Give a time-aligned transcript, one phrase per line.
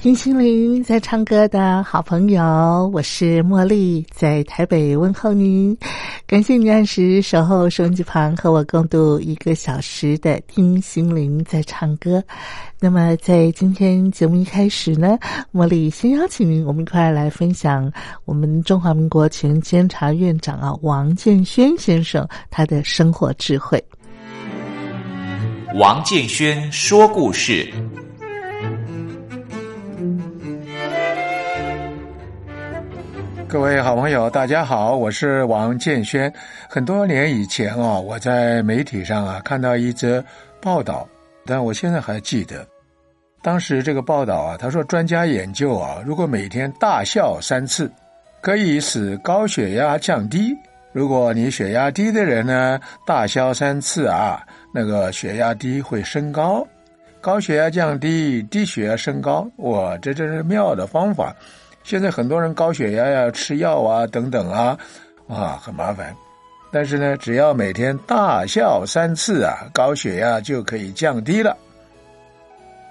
[0.00, 5.76] 听心灵在唱歌的好朋友，我是茉莉，在台北问候您。
[6.26, 6.72] 感谢您。
[6.72, 12.24] 按时守候收音机旁，和我共度一个小时的听心灵在唱歌。
[12.80, 15.18] 那么，在今天节目一开始呢，
[15.52, 17.92] 茉莉先邀请您，我们一块来分享
[18.24, 23.84] 我们中华民国前监察院长啊王建轩先生他的生活智慧。
[25.74, 27.70] 王建轩说故事。
[33.50, 36.32] 各位好朋友，大家好，我是王建轩。
[36.68, 40.24] 很多年以前啊，我在媒体上啊看到一则
[40.62, 41.08] 报道，
[41.44, 42.64] 但我现在还记得，
[43.42, 47.90] 当时这个报道啊，他说专家研究啊，如果每天大笑三次，
[48.40, 50.56] 可以使高血压降低。
[50.92, 56.64] 如果你血压低的人呢，大笑三次啊，那个血压低会升高，
[57.20, 59.44] 高血压降低，低血压升高。
[59.56, 61.34] 哇，这真是妙的方法。
[61.82, 64.78] 现在很多人高血压呀，吃药啊等等啊，
[65.28, 66.14] 啊很麻烦。
[66.72, 71.56] 但是呢，只要每天大笑三次啊，高血压就可以降低了。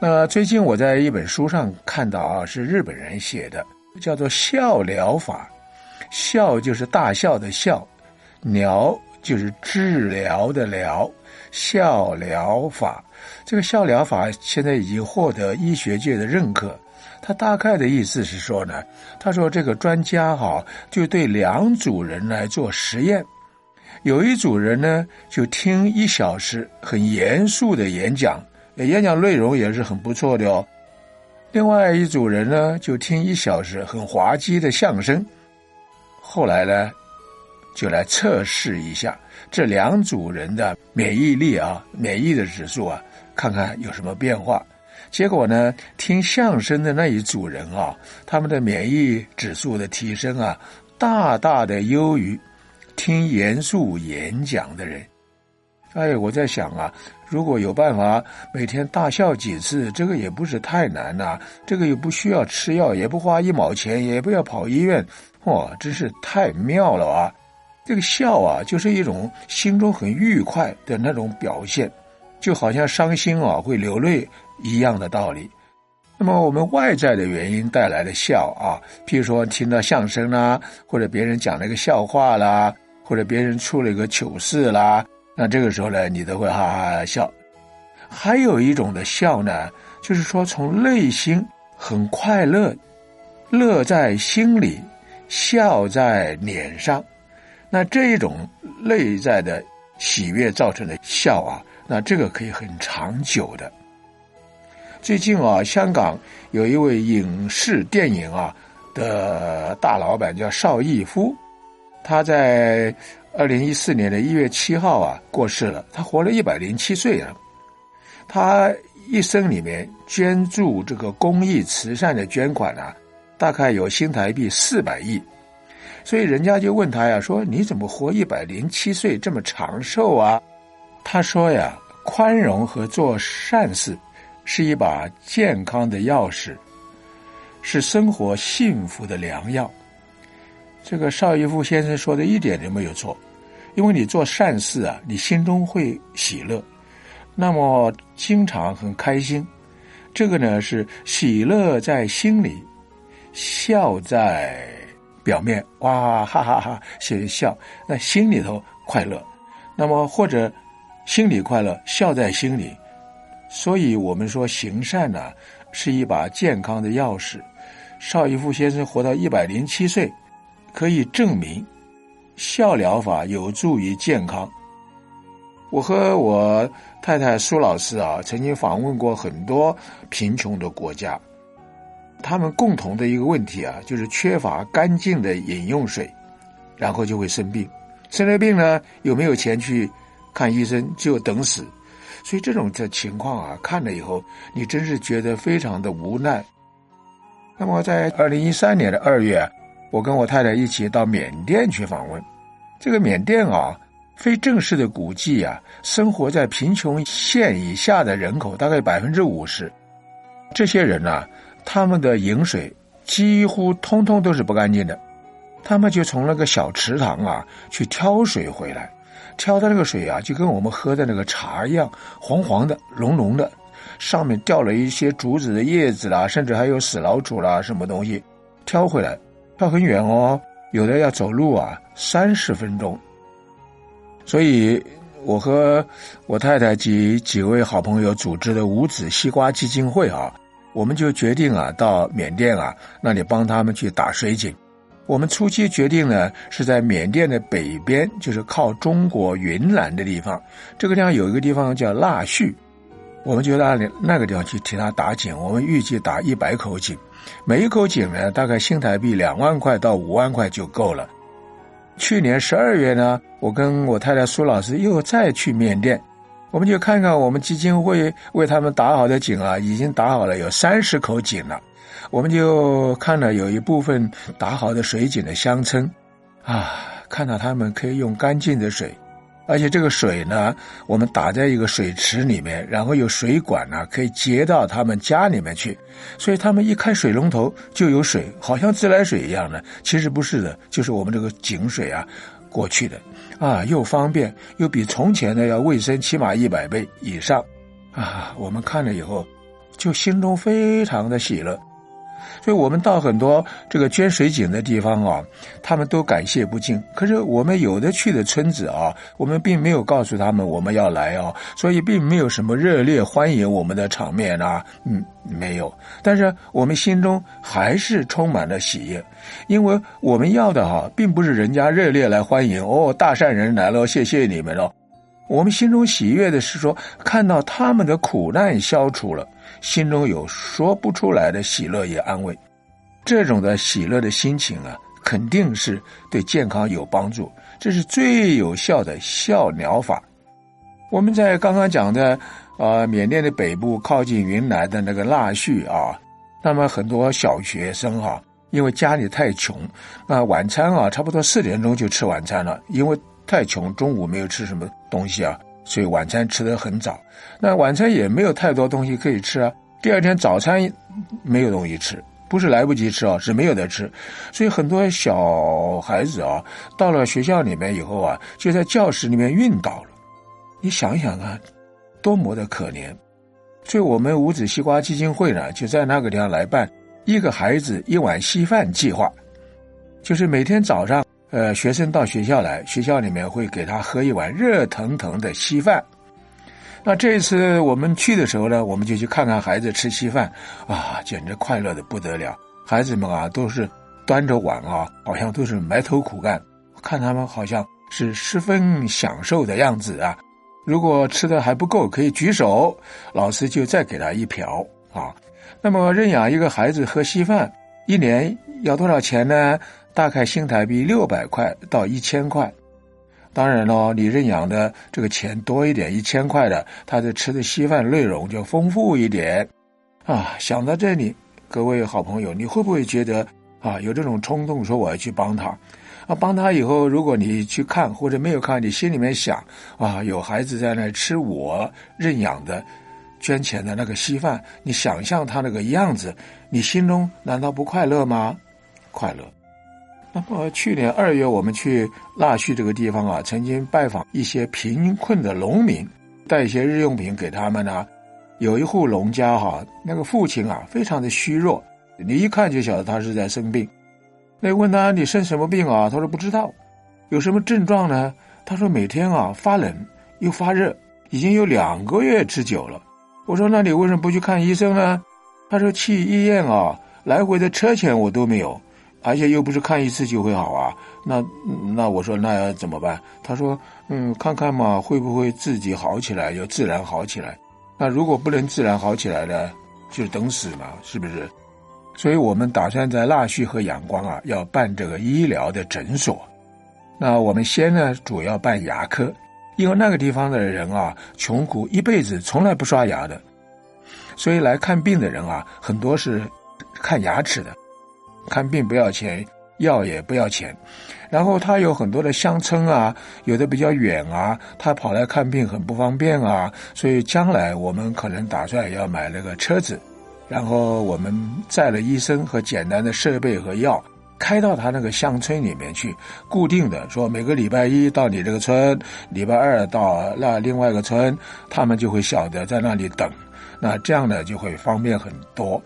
[0.02, 3.66] 那最近我在一本书上看到啊，是日本人写的，
[4.02, 5.50] 叫做笑疗法。
[6.12, 7.88] 笑就是大笑的笑，
[8.42, 11.10] 疗就是治疗的疗，
[11.52, 13.04] 笑疗法。
[13.46, 16.78] 这个笑疗法现在已经获得医学界的认可。
[17.30, 18.84] 他大概的意思是说呢，
[19.20, 23.24] 他说这个专家哈就对两组人来做实验，
[24.02, 28.44] 有一组人呢就听一小时很严肃的演讲，
[28.78, 30.68] 演讲内容也是很不错的哦。
[31.52, 35.24] 另外一组人呢就听一小时很滑稽的相声。
[36.20, 36.90] 后来呢，
[37.76, 39.16] 就来测试一下
[39.52, 43.00] 这两组人的免疫力啊，免疫的指数啊，
[43.36, 44.66] 看看有什么变化。
[45.12, 45.74] 结果呢？
[45.98, 50.58] 听相声的那一组人啊，他们的免疫指数的提升啊，
[50.98, 52.40] 大大的优于
[52.96, 55.04] 听严肃演讲的人。
[55.94, 56.94] 哎，我在想啊，
[57.28, 61.40] 如果有办法每天大笑几次，这个也不是太难呐。
[61.66, 65.04] 这个又不需要吃药，也不花一毛钱，也不要跑医院，
[65.46, 67.34] 哇，真是太妙了啊！
[67.84, 71.92] 这个笑啊，就是一种心中很愉快的那种表现，
[72.40, 74.30] 就好像伤心啊会流泪。
[74.62, 75.50] 一样的道理，
[76.18, 78.78] 那么我们外在的原因带来的笑啊，
[79.08, 85.06] 譬如说听到相声啦，或者别人讲了一个笑话啦，或者别人出了一个糗事啦，
[85.36, 87.32] 那这个时候呢，你都会哈哈笑。
[88.10, 89.70] 还有一种的笑呢，
[90.02, 91.46] 就是说从内心
[91.78, 92.76] 很快乐，
[93.50, 94.82] 乐在心里，
[95.28, 97.04] 笑在脸上，
[97.70, 98.50] 那这一种
[98.82, 99.64] 内在的
[100.00, 103.72] 喜悦造成的笑啊，那这个可以很长久的。
[105.02, 106.20] 最近啊，香港
[106.52, 108.54] 有一位影视电影啊
[108.94, 111.34] 的大老板叫邵逸夫，
[112.04, 112.94] 他在
[113.36, 115.86] 二零一四年的一月七号啊过世了。
[115.94, 117.34] 他活了一百零七岁啊，
[118.28, 118.70] 他
[119.08, 122.94] 一生里面捐助这个公益慈善的捐款啊，
[123.38, 125.20] 大概有新台币四百亿。
[126.04, 130.42] 所以人家就问他呀，说你怎么活一百零七岁这么长寿啊？
[131.06, 133.98] 他说呀，宽容和做善事。
[134.46, 136.56] 是一把健康的钥匙，
[137.62, 139.70] 是生活幸福的良药。
[140.84, 143.16] 这个邵逸夫先生说的一点都没有错，
[143.76, 146.64] 因为你做善事啊，你心中会喜乐，
[147.36, 149.46] 那么经常很开心。
[150.14, 152.58] 这个呢是喜乐在心里，
[153.32, 154.68] 笑在
[155.24, 157.56] 表面，哇哈哈哈，先笑，
[157.88, 159.24] 那心里头快乐。
[159.76, 160.52] 那么或者
[161.06, 162.76] 心里快乐，笑在心里。
[163.50, 165.32] 所以我们说行善呢，
[165.72, 167.42] 是一把健康的钥匙。
[168.00, 170.10] 邵逸夫先生活到一百零七岁，
[170.74, 171.66] 可以证明
[172.38, 174.50] 孝疗法有助于健康。
[175.72, 176.68] 我和我
[177.02, 179.76] 太太苏老师啊，曾经访问过很多
[180.10, 181.20] 贫穷的国家，
[182.24, 186.10] 他们共同的一个问题啊，就是缺乏干净的饮用水，
[186.78, 187.70] 然后就会生病。
[188.10, 189.90] 生了病呢，有没有钱去
[190.34, 191.68] 看医生，就等死。
[192.24, 194.24] 所以这种的情况啊，看了以后，
[194.54, 196.44] 你真是觉得非常的无奈。
[197.58, 199.46] 那么在二零一三年的二月，
[199.92, 202.24] 我跟我太太一起到缅甸去访问。
[202.80, 203.78] 这个缅甸啊，
[204.16, 209.72] 非正式的估计啊，生活在贫穷线以下的人口大概百分之五十。
[210.56, 211.28] 这些人呢，
[211.66, 212.74] 他们的饮水
[213.04, 214.98] 几乎通通都是不干净的，
[215.64, 218.90] 他们就从那个小池塘啊去挑水回来，
[219.40, 221.90] 挑的那个水啊，就跟我们喝的那个茶一样，
[222.20, 223.50] 黄黄的、浓浓的。
[223.98, 228.22] 上面掉了一些竹子的叶子啦，甚至还有死老鼠啦，什么东西，
[228.66, 229.18] 挑回来，
[229.58, 230.40] 挑很远哦，
[230.74, 232.98] 有的要走路啊，三十分钟。
[234.26, 234.82] 所以，
[235.24, 235.84] 我和
[236.28, 240.34] 我太太及几位好朋友组织的五子西瓜基金会啊，
[240.74, 244.54] 我们就决定啊，到缅甸啊那里帮他们去打水井。
[245.10, 250.40] 我们初期决定呢，是在缅甸的北边，就是靠中国云南的地方，
[250.78, 252.56] 这个地方有一个地方叫腊戌。
[253.24, 256.96] 我们就那里那个地方去替他打井，我们预计打一百口井，
[257.44, 261.10] 每一口井呢大概新台币两万块到五万块就够了。
[261.98, 266.00] 去年十二月呢，我跟我太太苏老师又再去缅甸，
[266.52, 271.60] 我们就看看我们基金会为他们打好的井啊，已经打好了有三十口井了。
[272.10, 275.90] 我们就看了有一部分打好的水井的乡村，
[276.44, 276.72] 啊，
[277.10, 278.94] 看到他们可以用干净的水。
[279.48, 285.76] 而且这个水呢，我们打在一个水池里面，然后有水管呢，可以接到他们家里面去，
[286.20, 289.64] 所以他们一开水龙头就有水，好像自来水一样的。
[289.82, 292.08] 其实不是的，就是我们这个井水啊
[292.48, 293.02] 过去的，
[293.40, 297.44] 啊，又方便，又比从前呢要卫生，起码一百倍以上，
[297.92, 299.26] 啊，我们看了以后，
[299.78, 301.60] 就心中非常的喜乐。
[302.44, 305.24] 所以我们到很多这个捐水井的地方啊，
[305.62, 306.82] 他们都感谢不尽。
[306.94, 315.74] 可是我们有的去的村子啊，我们并没有告诉他们我们要来啊，所以并没有什么热烈欢迎我们的场面啊，嗯，没有。
[316.02, 319.04] 但是我们心中还是充满了喜悦，
[319.48, 324.72] 因为我们要的哈，并不是人家热烈来欢迎哦，大善人来了，谢谢你们了。
[325.28, 329.28] 我们心中喜悦的是说，看到他们的苦难消除了。
[329.62, 332.38] 心中有说不出来的喜乐与安慰，
[333.06, 337.32] 这种的喜乐的心情啊，肯定是对健康有帮助。
[337.60, 340.02] 这是最有效的笑疗法。
[340.92, 342.18] 我们在刚刚讲的
[342.58, 346.00] 啊，缅甸的北部靠近云南的那个腊戌啊，
[346.44, 349.56] 那么很多小学生哈，因为家里太穷，
[350.08, 355.38] 那晚餐啊，差不多四点钟就吃晚餐了，因为太穷，中午没有吃什么东西啊。
[355.70, 357.00] 所以晚餐吃得很早，
[357.40, 359.52] 那晚餐也没有太多东西可以吃啊。
[359.84, 360.60] 第二天早餐
[361.22, 363.90] 没有东西吃，不是来不及吃啊，是没有得吃。
[364.32, 366.44] 所以很多小孩子啊，
[366.76, 369.92] 到了学校里面以后啊，就在教室里面晕倒了。
[370.60, 371.40] 你想想啊，
[372.02, 372.92] 多么的可怜。
[373.64, 376.68] 所以我们五子西瓜基金会呢，就在那个地方来办
[377.06, 379.08] 一个孩子一碗稀饭计划，
[380.02, 381.06] 就是每天早上。
[381.32, 385.84] 呃，学生到学校来，学校里面会给他喝一碗热腾腾的稀饭。
[386.84, 390.32] 那这一次我们去的时候呢，我们就去看看孩子吃稀饭，
[390.66, 392.36] 啊，简直快乐的不得了。
[392.66, 393.70] 孩子们啊，都是
[394.08, 396.42] 端着碗啊，好像都是埋头苦干，
[396.82, 400.18] 看他们好像是十分享受的样子啊。
[400.66, 402.76] 如果吃的还不够，可以举手，
[403.14, 405.14] 老师就再给他一瓢啊。
[405.62, 407.52] 那么认养一个孩子喝稀饭，
[407.88, 409.60] 一年要多少钱呢？
[409.94, 412.52] 大概新台币六百块到一千块，
[413.34, 419.48] 当然喽，你认养的这个钱多一点，一千块的，他的吃的稀饭内容就丰富一点，
[420.06, 421.16] 啊，想到这里，
[421.48, 423.28] 各位好朋友，你会不会觉得
[423.60, 425.58] 啊，有这种冲动，说我要去帮他？
[426.08, 429.44] 啊，帮他以后，如果你去看或者没有看，你心里面想
[429.78, 432.64] 啊，有孩子在那吃我认养的
[433.20, 436.16] 捐钱的那个稀饭，你想象他那个样子，
[436.50, 438.36] 你心中难道不快乐吗？
[438.92, 439.24] 快乐。
[440.12, 445.88] 那么去年二月，我们去腊戌这个地方啊，曾经拜访一些贫困的农民，
[446.28, 447.86] 带一些日用品给他们呢。
[448.40, 451.64] 有一户农家哈，那个父亲啊，非常的虚弱，
[451.98, 453.68] 你一看就晓得他是在生病。
[454.40, 455.90] 那问他你生什么病啊？
[455.90, 456.52] 他说不知道。
[457.10, 458.14] 有什么症状呢？
[458.46, 459.74] 他说每天啊发冷
[460.20, 460.76] 又发热，
[461.10, 462.82] 已经有两个月之久了。
[463.26, 465.00] 我说：“那你为什么不去看医生呢？”
[465.52, 468.60] 他说：“去医院啊，来回的车钱我都没有，
[469.04, 470.76] 而且又不是看一次就会好啊。”
[471.06, 471.24] 那
[471.76, 473.00] 那我说那要怎么办？
[473.24, 477.38] 他说：“嗯，看看嘛，会不会自己好起来，就自然好起来。
[477.78, 479.52] 那如果不能自然好起来呢，
[479.90, 481.30] 就等死嘛，是不是？”
[481.96, 486.22] 所以我们打算在腊戌和阳光啊，要办这个医疗的诊所。
[486.98, 489.14] 那我们先呢，主要办牙科。
[489.58, 493.22] 因为那个地方的人啊，穷苦一辈子从来不刷牙的，
[494.16, 496.24] 所以来看病的人啊，很多是
[496.76, 497.54] 看牙齿的。
[498.30, 499.26] 看病不要钱，
[499.58, 500.56] 药也不要钱。
[501.10, 502.96] 然后他有很多的乡村啊，
[503.26, 506.50] 有的比较远啊，他跑来看病很不方便啊。
[506.74, 509.78] 所以将来我们可能打算要买那个车子，
[510.30, 511.14] 然后我们
[511.50, 513.84] 载了医生和简单的设备和药。
[514.20, 515.96] 开到他那个乡村里面去，
[516.28, 518.78] 固定的说每个礼拜一到你这个村，
[519.10, 521.18] 礼拜二到那另外一个村，
[521.50, 523.10] 他们就会晓得在那里等，
[523.62, 525.64] 那这样呢就会方便很多。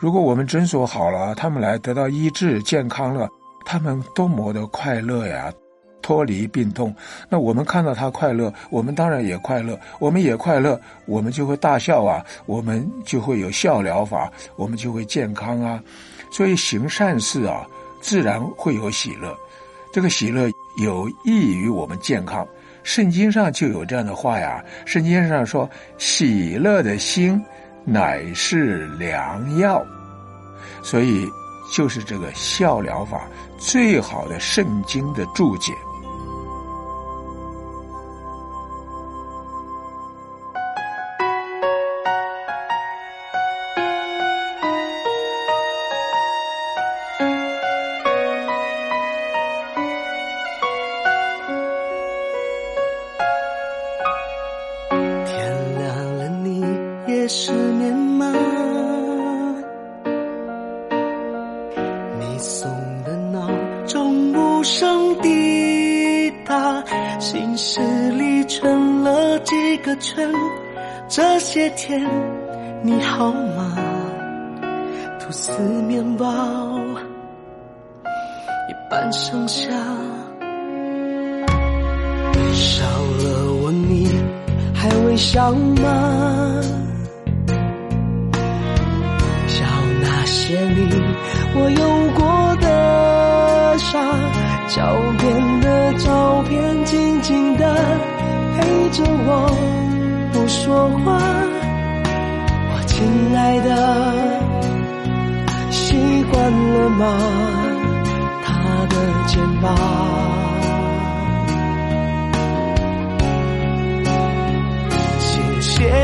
[0.00, 3.28] 如果我们诊所好了，他们来得到医治健康了，
[3.66, 5.52] 他们多么的快乐呀！
[6.00, 6.92] 脱离病痛，
[7.28, 15.78] 那我们看到他快乐，我们当然也快乐，我们也快乐，我们就会大笑啊， 我们就会有笑疗法，我们就会健康啊。
[16.32, 17.66] 所以行善事啊，
[18.00, 19.36] 自然会有喜乐。
[19.92, 22.48] 这个喜乐有益于我们健康。
[22.82, 24.64] 圣经上就有这样的话呀。
[24.86, 27.40] 圣经上说：“喜乐的心
[27.84, 29.84] 乃是良药。”
[30.82, 31.28] 所以
[31.72, 35.72] 就是这个笑疗法最好的圣经的注解。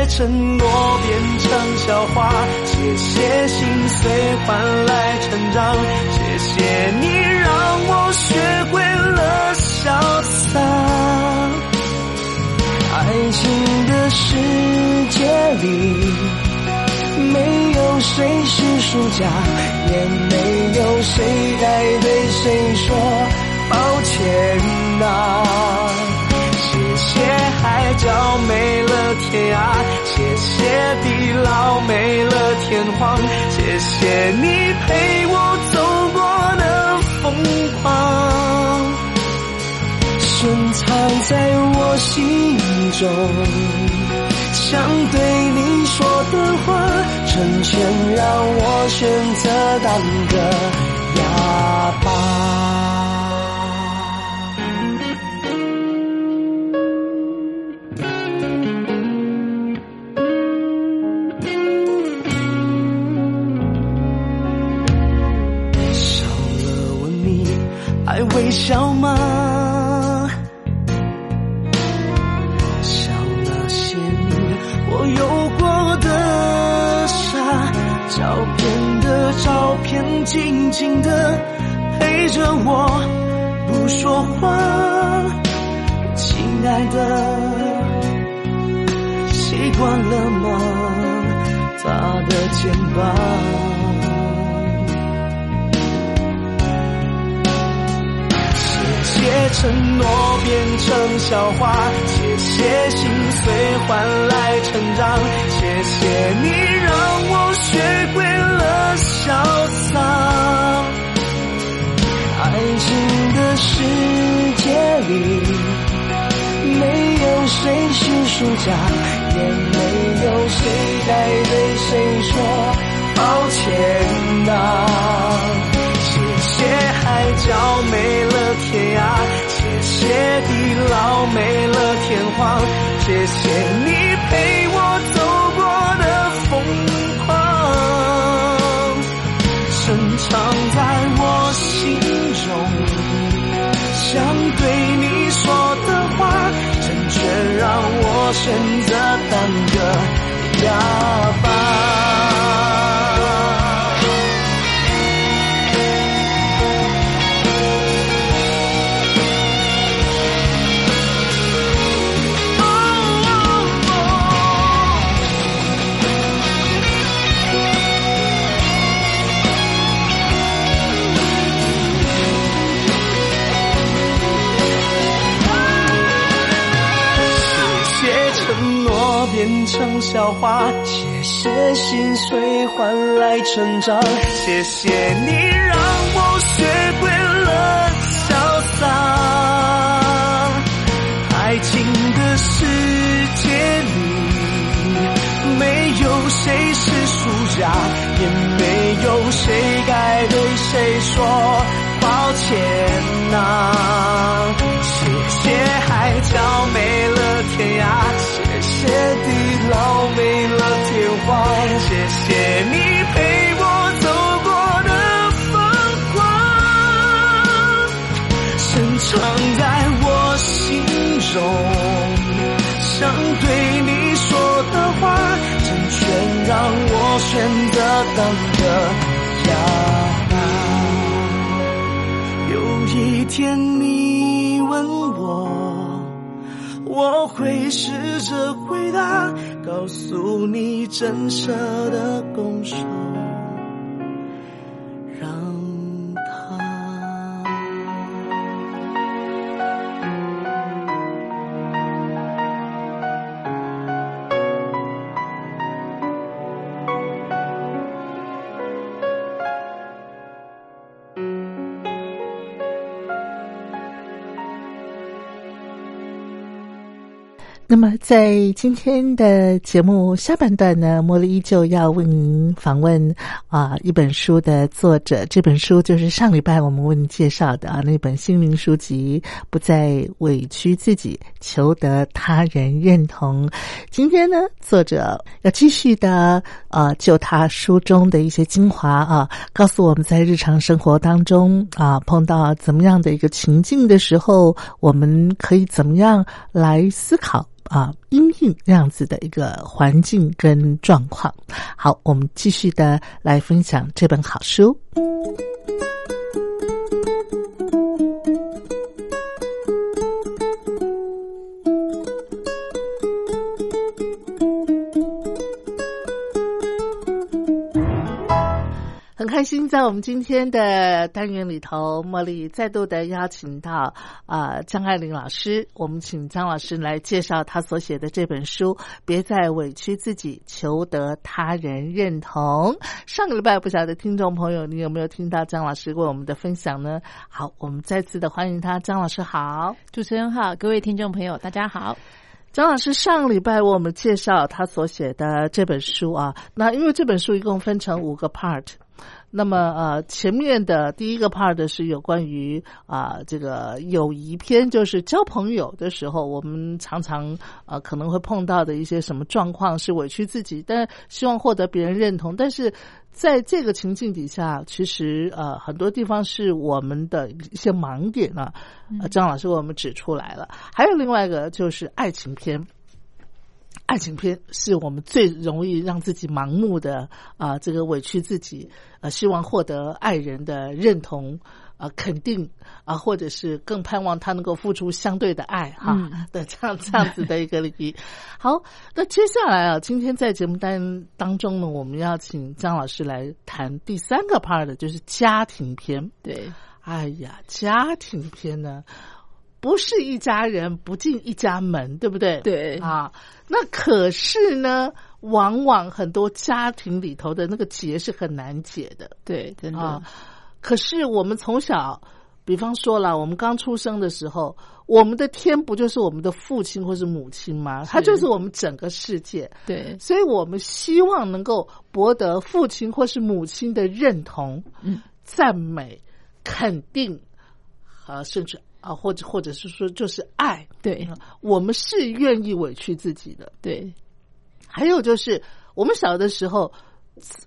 [0.09, 0.67] 承诺
[1.05, 2.31] 变成笑话，
[2.65, 4.09] 谢谢心碎
[4.45, 5.75] 换来成长，
[6.11, 7.07] 谢谢你
[7.39, 7.47] 让
[7.87, 8.35] 我学
[8.71, 10.59] 会了潇洒。
[12.93, 12.99] 爱
[13.31, 13.39] 情
[13.87, 14.35] 的世
[15.09, 15.17] 界
[15.61, 15.65] 里。
[17.33, 19.25] 没有谁是输家，
[19.91, 20.35] 也没
[20.79, 21.15] 有谁
[21.59, 21.65] 该
[21.99, 22.95] 对谁说
[23.69, 24.15] 抱歉
[24.99, 25.03] 呐。
[26.53, 27.09] 谢谢
[27.59, 29.57] 海角没了天涯，
[30.17, 30.49] 谢谢
[31.03, 33.17] 地老没了天荒，
[33.51, 34.47] 谢谢你
[34.87, 35.33] 陪我
[35.71, 35.77] 走
[36.11, 36.19] 过
[36.57, 36.63] 的
[37.21, 37.23] 疯
[37.81, 37.85] 狂，
[40.19, 40.85] 深藏
[41.25, 41.35] 在
[41.75, 42.57] 我心
[42.93, 43.07] 中。
[44.53, 44.81] 想
[45.11, 45.15] 对
[45.51, 45.95] 你说
[46.31, 46.67] 的话，
[47.27, 47.79] 成全
[48.15, 48.25] 让
[48.57, 49.45] 我选择
[49.83, 49.87] 当
[50.29, 50.35] 个
[51.21, 51.21] 哑
[52.03, 53.26] 巴。
[103.87, 105.17] 换来成长，
[105.49, 105.95] 谢谢
[106.43, 106.49] 你
[106.83, 106.91] 让
[107.29, 107.79] 我学
[108.13, 109.31] 会了潇
[109.87, 109.95] 洒。
[112.43, 112.45] 爱
[112.79, 112.85] 情
[113.33, 113.65] 的世
[114.57, 114.65] 界
[115.07, 115.11] 里，
[116.77, 116.83] 没
[117.23, 118.67] 有谁是输家，
[180.17, 185.77] 笑话，谢谢心碎换来成长，谢谢你让
[186.15, 186.65] 我学
[186.99, 187.07] 会
[187.45, 188.33] 了潇
[188.79, 188.81] 洒。
[191.37, 191.69] 爱情
[192.15, 192.65] 的世
[193.35, 193.45] 界
[193.83, 193.89] 里，
[195.59, 197.69] 没有谁是输家，
[198.19, 198.63] 也没
[199.03, 199.45] 有谁
[199.85, 201.13] 该对谁说
[202.01, 202.57] 抱歉
[203.29, 203.35] 呐、
[223.47, 224.37] 对你说
[224.73, 225.01] 的话，
[225.63, 225.99] 成全
[226.47, 226.51] 让
[226.91, 227.31] 我选
[227.71, 227.75] 择
[228.17, 228.19] 当
[228.57, 228.61] 个
[229.49, 229.51] 哑
[230.29, 230.35] 巴。
[232.51, 232.55] 有
[232.87, 233.35] 一天
[233.79, 234.85] 你问
[235.17, 235.25] 我，
[236.85, 237.89] 我会试
[238.21, 239.31] 着回答，
[239.65, 242.75] 告诉你真实的拱手，
[267.69, 273.13] 那么，在今天的节目下半段呢，茉莉依旧要为您访问
[273.49, 275.25] 啊、一本书的作者。
[275.25, 283.45] 这本书就是上礼拜我们为您介绍的啊那本心灵书籍《不再委屈自己，求得他人认同》。
[283.89, 297.45] 今天呢，作者要继续的啊，就他书中的一些精华啊，告诉我们在日常生活当中啊，碰到怎么样的一个情境的时候，我们可以怎么样来思考。
[297.69, 301.33] 啊，阴影这样子的一个环境跟状况。
[301.75, 304.77] 好，我们继续的来分享这本好书。
[319.27, 323.93] 很开心，在我们今天的单元里头，茉莉再度的邀请到
[324.25, 332.73] 啊、呃张爱玲老师，我们请张老师来介绍他所写的这本书《别再委屈自己，求得他人认同》。
[333.05, 337.01] 上个礼拜不晓得听众朋友你有没有听到张老师为我们的分享呢？
[337.27, 339.75] 好，我们再次的欢迎他，张老师好。
[339.91, 341.97] 主持人好，各位听众朋友，大家好。
[342.53, 348.65] 张老师上个礼拜为我们介绍他所写的这本书啊，那因为这本书一共分成五个 part，
[349.29, 362.73] 那么呃前面的第一个 part 是有关于啊、这个友谊篇，就是交朋友的时候，我们常常呃可能会碰到的一些什么状况是委屈自己，但希望获得别人认同，但是。
[363.09, 368.53] 在这个情境底下，其实呃很多地方是我们的一些盲点啊，
[369.09, 370.47] 张老师为我们指出来了。
[370.71, 372.67] 还有另外一个就是爱情篇，
[373.85, 378.69] 爱情片是我们最容易让自己盲目的啊、这个委屈自己，
[379.01, 381.39] 呃，希望获得爱人的认同。
[381.77, 382.49] 啊，肯定
[382.85, 387.95] 啊，或者是更盼望他能够付出相对的爱哈、嗯 的这样这样子的一个礼仪。
[388.39, 388.63] 好，
[388.95, 396.09] 那接下来啊，今天在节目单当中呢，我们要请张老师来谈第三个 part，就是家庭片。
[396.23, 398.83] 对，哎呀，家庭片呢，
[399.59, 402.39] 不是一家人不进一家门，对不对？
[402.41, 403.11] 对啊，
[403.47, 404.91] 那可是呢，
[405.21, 410.01] 往往很多家庭里头的那个结是很难解的对，真的，啊。
[410.61, 412.01] 可是我们从小，
[412.45, 417.85] 比方说了，我们刚出生的时候，我们的天不就是我们的父亲或是母亲吗？
[417.85, 419.49] 他就是我们整个世界。
[419.65, 426.01] 对，所以我们希望能够博得父亲或是母亲的认同、嗯、赞美、
[426.43, 427.19] 肯定，
[428.07, 431.07] 呃，甚至啊，或者或者是说就是爱，对。
[431.41, 433.51] 我们是愿意委屈自己的。
[433.61, 433.93] 对。
[434.67, 435.43] 还有就是
[435.75, 436.71] 我们小的时候，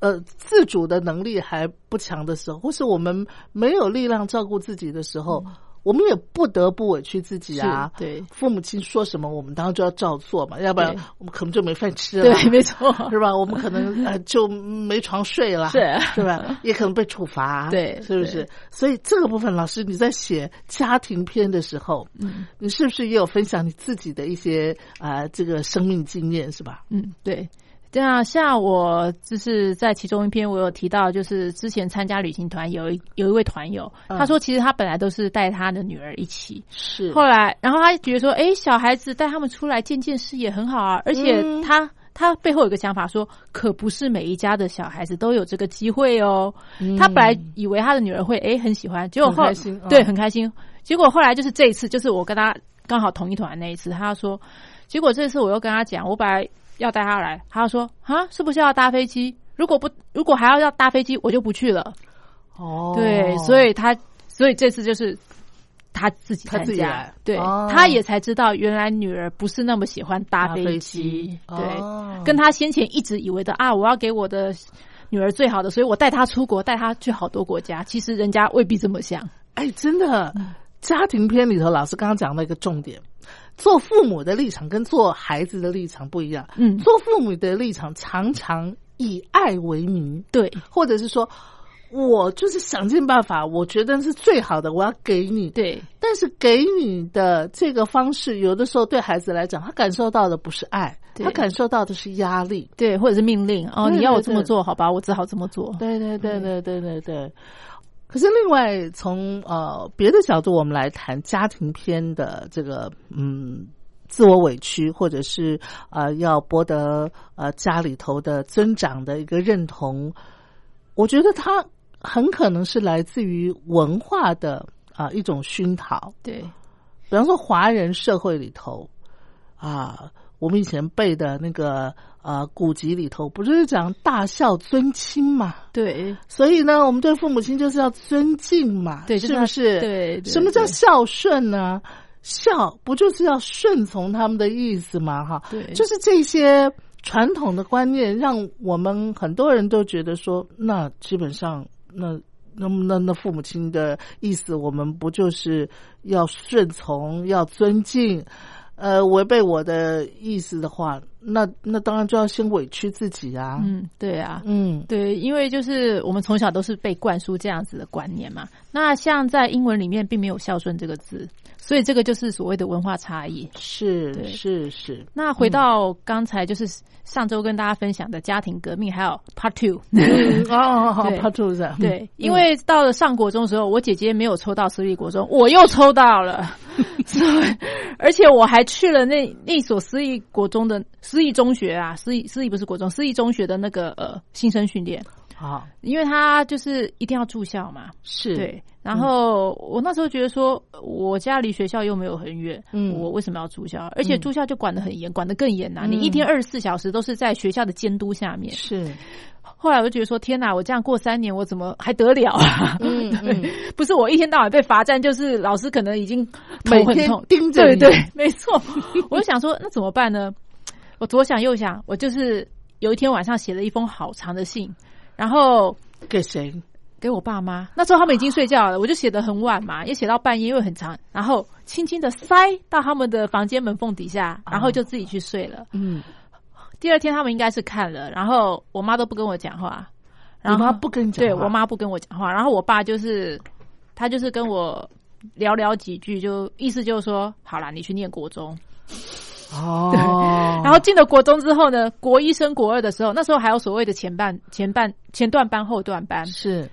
[0.01, 5.45] 呃，自主的能力还不强的时候，或是我们没有力量照顾自己的时候，
[5.83, 7.91] 我们也不得不委屈自己啊。
[7.97, 12.25] 对父母亲说什么，我们当然就要照做嘛，要不然我们可能就没饭吃了。
[12.35, 13.35] 对，没错， 是吧？
[13.37, 15.81] 我们可能 呃就没床睡了，是
[16.15, 16.61] 是吧？
[16.65, 18.47] 也可能被处罚，对是不是？
[18.71, 26.85] 所以这个部分，老师你在写家庭篇的时候，嗯你是不是也有分享你自己的一些啊、这个生命经验，是吧？
[26.91, 27.49] 嗯，对。
[27.93, 46.55] 这样，像我就是在其中一篇，我有提到，就是之前参加旅行团有一有一位团友，嗯他说其实他本来都是带他的女儿一起，是后来，然后他觉得说，哎，小孩子带他们出来见见世也很好啊，而且嗯他、他背后有个想法说，可不是每一家的小孩子都有这个机会哦。
[46.97, 50.53] 他本来以为他的女儿会哎很喜欢，结果后嗯很开心对嗯很开心，
[50.85, 52.55] 结果后来就是这一次，就是我跟他
[52.87, 54.41] 刚好同一团那一次，他说，
[54.87, 56.49] 结果这次我又跟他讲，我本来
[56.81, 59.35] 要带他来，他说啊，是不是要搭飞机？
[59.57, 61.93] 如果不如果还要要搭飞机，我就不去了。
[62.57, 63.97] 哦，对，所以他
[64.29, 65.17] 所以这次就是
[65.93, 67.69] 他自己他自己来，对，哦。
[67.71, 71.03] 他也才知道原来女儿不是那么喜欢搭搭飞飞机。
[71.03, 72.21] 机，对，哦。
[72.25, 74.55] 跟他先前一直以为的啊，我要给我的
[75.11, 80.35] 女儿最好的，所以我带她出国，带她去好多国家，其实人家未必这么想，哎，真的，
[80.81, 83.01] 家庭片里头，老师刚刚讲到一个重点，
[83.61, 86.49] 做父母的立场跟做孩子的立场不一样。
[86.57, 91.29] 嗯，做父母的立场常常以爱为名，对或者是说，
[91.93, 95.51] 我就是想尽办法，我觉得是最好的，我要给你。
[95.51, 102.69] 对但是给你的这个方式，有的时候对孩子来讲，他感受到的不是爱，对他感受到的是压力。
[102.77, 107.33] 对，或者是命令哦，对你要我这么做，好吧，我只好这么做，对对对对对对对。
[108.11, 113.69] 可是另外从呃别的角度，我们来谈家庭篇的这个嗯
[114.09, 120.13] 自我委屈，或者是呃要博得呃家里头的尊长的一个认同，
[120.97, 121.65] 我觉得它
[122.01, 126.13] 很可能是来自于文化的啊、一种熏陶。
[126.21, 126.41] 对
[127.09, 128.91] 比方说华人社会里头
[129.57, 135.55] 啊，我们以前背的那个呃古籍里头，不就是讲大孝尊亲嘛？
[135.73, 139.79] 对所以呢，我们对父母亲就是要尊敬嘛，对，是不是？
[139.81, 141.81] 对，对什么叫孝顺呢？
[142.23, 145.25] 孝不就是要顺从他们的意思嘛？
[145.25, 146.71] 哈，对就是这些
[147.03, 152.19] 传统的观念，让我们很多人都觉得说，那基本上，那
[152.55, 155.69] 那那那父母亲的意思，我们不就是
[156.03, 158.23] 要顺从、要尊敬？
[158.81, 163.61] 呃，违背我的意思的话，那那当然就要先委屈自己啊。
[163.63, 168.49] 嗯，对啊，嗯，对，因为就是我们从小都是被灌输这样子的观念嘛。
[168.73, 173.47] 那像在英文里面并没有孝顺这个字，所以这个就是所谓的文化差异。
[173.55, 176.67] 是是是，那回到刚才就是
[177.05, 179.83] 上周跟大家分享的家庭革命，还有 Part Two。
[179.93, 186.51] 嗯，哦， 好，对怕兔子，对，因为到了上国中的时候，我姐姐没有抽到私立国中，我又抽到了，
[187.07, 187.57] 所以
[187.99, 195.05] 而且我还去了那那所私立国中的私立中学啊，私立私立不是国中，私立中学的那个呃新生训练，
[195.41, 198.63] 好因为他就是一定要住校嘛，是，对。
[198.83, 203.87] 然后我那时候觉得说，我家离学校又没有很远，嗯我为什么要住校？
[203.97, 208.53] 而且住校就管得很严，管得更严呐、嗯你一天二十四小时都是在学校的监督下面。
[208.55, 208.91] 是，
[209.43, 212.77] 后来我就觉得说，天哪，我这样过三年，我怎么还得了啊？
[212.81, 213.43] 嗯嗯，
[213.77, 216.25] 不是我一天到晚被罚站，就是老师可能已经
[216.65, 218.61] 头每天 很痛，盯着你，对对，没错。
[219.11, 220.33] 我就想说，那怎么办呢？
[220.99, 222.47] 我左想右想，我就是
[222.79, 224.75] 有一天晚上写了一封好长的信，
[225.21, 225.77] 然后
[226.09, 226.51] 给谁？
[226.99, 227.69] 给我爸妈。
[227.75, 232.35] 那时候他们已经睡觉了，我就写得很晚嘛，也写到半夜，因为很长，然后轻轻的塞
[232.71, 235.67] 到他们的房间门缝底下，然后就自己去睡了。
[235.73, 236.03] 嗯，
[236.79, 239.87] 第二天他们应该是看了，然后我妈都不跟我讲话，
[240.41, 243.39] 然后你妈不跟你讲话对我妈不跟我讲话，然后我爸就是
[243.95, 244.89] 他就是跟我
[245.35, 248.59] 聊聊几句，就意思就是说，好啦，你去念国中。
[249.59, 256.71] 哦，然后进了国中之后呢，国一升国二的时候，那时候还有所谓的前半、前半、前段班、后段班，是，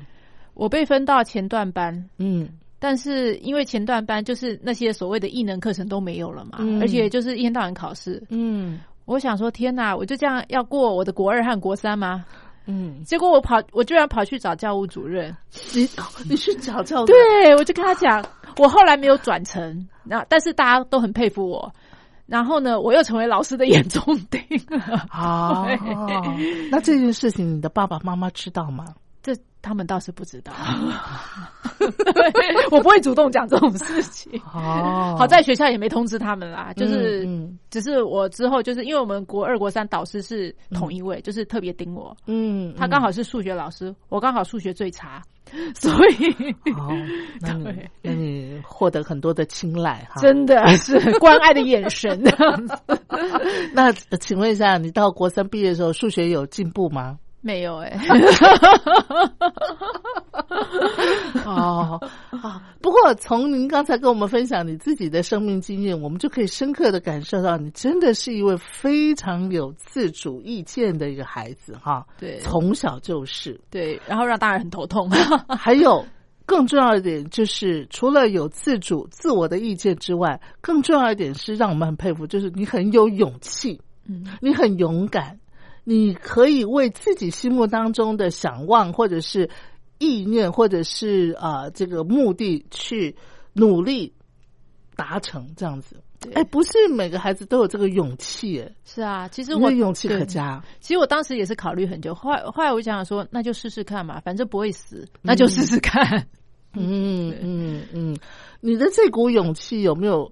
[0.53, 2.09] 我被分到前段班。
[2.17, 2.49] 嗯。
[2.79, 6.79] 但是因为前段班就是那些所谓的艺能课程都没有了嘛，嗯。
[6.81, 8.21] 而且就是一天到晚考试。
[8.29, 8.79] 嗯。
[9.05, 12.25] 我想说，天哪，我就这样要过我的国二和国三吗？
[12.69, 15.33] 嗯，结果我跑，我居然跑去找教务主任，
[15.73, 15.87] 你
[16.29, 18.21] 你去找教务对我就跟他讲，
[18.57, 21.71] 我后来没有转成，那但是大家都很佩服我。
[22.27, 25.05] 然后呢，我又成为老师的眼中钉了。
[25.09, 25.65] 啊，
[26.69, 28.85] 那这件事情你的爸爸妈妈知道吗？
[29.27, 30.53] 这他们倒是不知道，
[32.71, 34.31] 我不会主动讲这种事情。
[34.53, 42.15] 哦好在学校也没通知他们啦，就是嗯只是我之后就是因为我们国二、国三导师是同一位，就是特别盯我。
[42.27, 45.21] 嗯，他刚好是数学老师，我刚好数学最差，
[45.75, 46.89] 所以好，
[47.41, 50.21] 那你对那你获得很多的青睐哈。
[50.21, 52.17] 真的是关爱的眼神。
[53.73, 57.17] 那呃请问一下，你到国三毕业的时候，数学有进步吗？
[57.41, 57.97] 没有哎、
[61.45, 61.99] 哦
[62.41, 62.61] 啊！
[62.81, 72.05] 不过从您刚才跟我们分享你自己的生命经验，我们就可以深刻的感受到，你真的是一位非常有自主意见的一个孩子哈。
[72.19, 73.59] 对从小就是。
[73.69, 75.09] 对，然后让大人很头痛。
[75.47, 76.05] 还有
[76.45, 85.39] 更重要一点，就是除了有自主、自我的意见之外，更重要一点是让我们很佩服，就是你很有勇气，嗯，你很勇敢，
[85.89, 89.49] 你可以为自己心目当中的想望或者是
[89.99, 93.15] 意念，或者是啊、呃这个目的去
[93.53, 94.13] 努力
[94.97, 95.95] 达成这样子。
[96.19, 100.61] 对哎，不是每个孩子都有这个勇气，哎，是啊，其实我勇气可嘉。
[100.81, 106.27] 其实我当时也是考虑很久，后来后来我想想说，那就试试看嘛，反正不会死，那就试试看。
[106.73, 108.17] 嗯 对嗯嗯，
[108.59, 110.29] 你的这股勇气有没有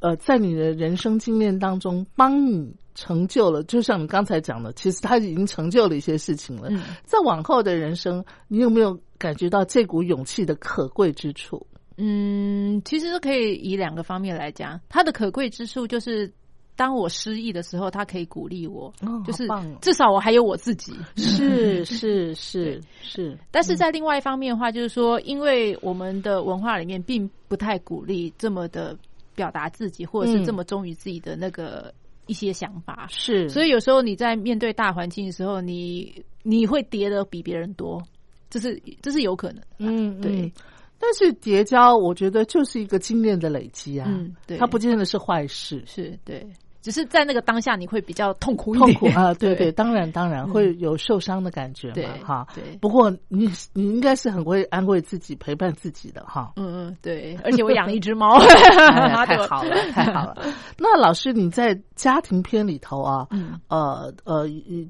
[0.00, 3.62] 呃，在你的人生经验当中帮你成就了？
[3.64, 6.68] 就像你刚才讲的，其实他已经成就了一些事情了。
[6.70, 11.66] 嗯在往后的人生，你有没有感觉到这股勇气的可贵之处？
[11.96, 16.30] 嗯，其实可以以两个方面来讲，它的可贵之处就是。
[16.76, 19.46] 当我失意的时候，他可以鼓励我，哦就是
[19.82, 20.94] 至少我还有我自己。
[21.14, 28.96] 是是是 是，但是在另外一方面的话，就是说，因为我们的文化里面并不太鼓励这么的
[29.34, 31.92] 表达自己，或者是嗯这么忠于自己的那个
[32.30, 33.08] 一些想法。
[33.10, 38.00] 是，所以有时候你在面对大环境的时候，你你会跌的比别人多，
[38.48, 39.66] 这是这是有可能的。
[39.78, 40.42] 嗯对。
[40.42, 40.52] 嗯
[41.02, 44.58] 但是叠交，我觉得就是一个经验的累积啊，嗯对。
[44.58, 45.82] 它不见得是坏事。
[45.86, 46.46] 是对，
[46.82, 52.46] 只是在那个当下你会比较痛苦一点，痛苦啊， 对对，当然当然会有受伤的感觉对嘛，哈。
[52.54, 56.52] 对，不过你你应该是很会安慰自己、陪伴自己的哈。
[56.56, 58.38] 嗯嗯对，而且我养了一只猫，
[59.26, 60.42] 太好了，太好了。
[60.78, 64.46] 那老师，你在家庭篇里头啊，嗯呃呃，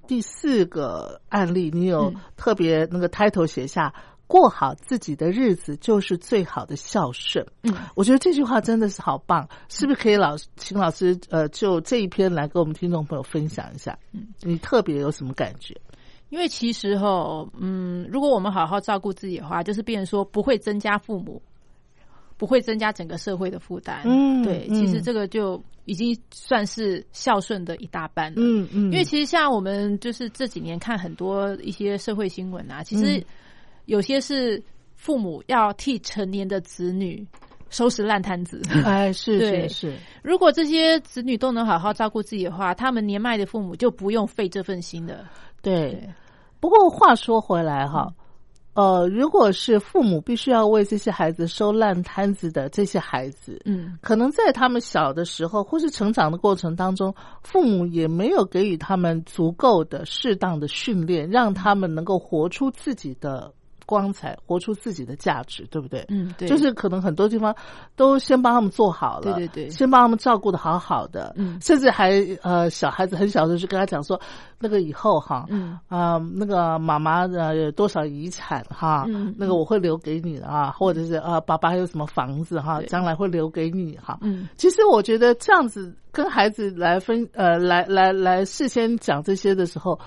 [0.06, 3.92] 第四个案例，你有嗯特别那个 title 写下。
[4.30, 7.44] 过好自己的日子就是最好的孝顺。
[7.64, 13.98] 嗯，我觉得这句话真的是好棒，是不是可以老请老师呃就这一篇来跟我们听众朋友分享一下？
[14.12, 15.74] 嗯，你特别有什么感觉？
[16.28, 21.42] 因为其实哈，嗯，如果我们好好照顾自己的话，就是变成说不会增加父母，
[22.36, 24.02] 不会增加整个社会的负担。
[24.04, 28.36] 嗯对，嗯其实这个就已经算是孝顺的一大半了。
[28.36, 33.24] 嗯嗯，因为其实像我们就是这几年看很多一些社会新闻啊，其实嗯
[33.90, 34.62] 有些是
[34.94, 37.26] 父母要替成年的子女
[37.70, 38.62] 收拾烂摊子。
[38.86, 45.28] 哎是是是，如果这些子女都能好好照顾自己的话，他们年迈的父母就不用费这份心了。
[45.60, 45.90] 对。
[45.90, 46.14] 对，
[46.60, 48.14] 不过话说回来哈，
[48.74, 63.52] 呃，如果是父母必须要为这些孩子收烂摊子的这些孩子，嗯，可能在他们小的时候或是成长的过程当中，父母也没有给予他们足够的、适当的训练，让他们能够活出自己的
[63.90, 66.06] 光彩，活出自己的价值，对不对？
[66.08, 67.52] 嗯，对，就是可能很多地方
[67.96, 69.70] 都先帮他们做好了，对对对。
[69.70, 71.58] 先帮他们照顾的好好的，嗯。
[71.60, 74.20] 甚至还呃小孩子很小的时候就跟他讲说，
[74.60, 75.76] 那个以后哈，嗯。
[75.88, 84.18] 啊、那个妈妈的有多少遗产哈，嗯那个我会留给你的啊，或者是啊爸爸还有什么房子哈，将来会留给你哈。
[84.20, 84.48] 嗯。
[84.56, 89.98] 其实我觉得这样子跟孩子来分呃来来来事先讲这些的时候，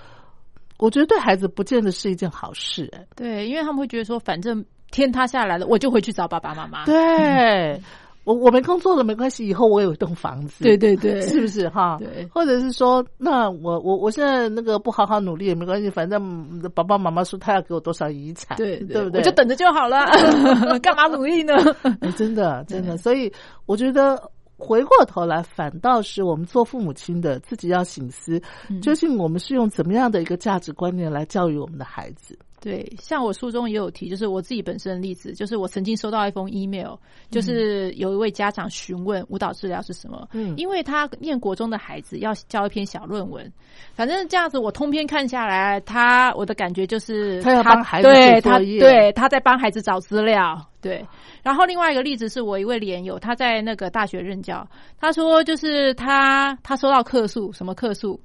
[0.84, 6.84] 我觉得对孩子不见得是一件好事哎、对，因为他们会觉得说，反正天塌下来了，我就回去找爸爸妈妈。
[6.84, 7.82] 对，
[8.26, 11.98] 我我没工作了没关系，以后我有一栋房子，对对对，是不是哈？
[12.00, 19.22] 对或者是说，那我我我现在那个不好好努力也没关系，反正爸爸妈妈说他要给我多少遗产，对对不对？
[19.22, 20.06] 我就等着就好了，
[20.84, 21.54] 干嘛努力呢？
[22.02, 23.32] 哎真的真的，所以
[23.66, 24.22] 我觉得。
[24.64, 32.40] 回过头来，反倒是我们做父母亲的自己要醒思，嗯究竟我们是用怎么样的一个价值观念来教育我们的孩子？
[32.64, 36.96] 对，像我书中也有提，就是我自己本身的例子，就是我曾经收到一封 email，
[37.30, 43.52] 就是有一位家长询问舞蹈治疗是什么，嗯因为他念国中的孩子要交一篇小论文，
[43.96, 51.06] 反正这样子我通篇看下来，他我的感觉就是他要帮孩子对他对他在帮孩子找资料，对。
[51.42, 54.66] 然后另外一个例子是我一位连友，他在那个大学任教，
[54.98, 58.18] 他说就是他他收到客诉，什么客诉？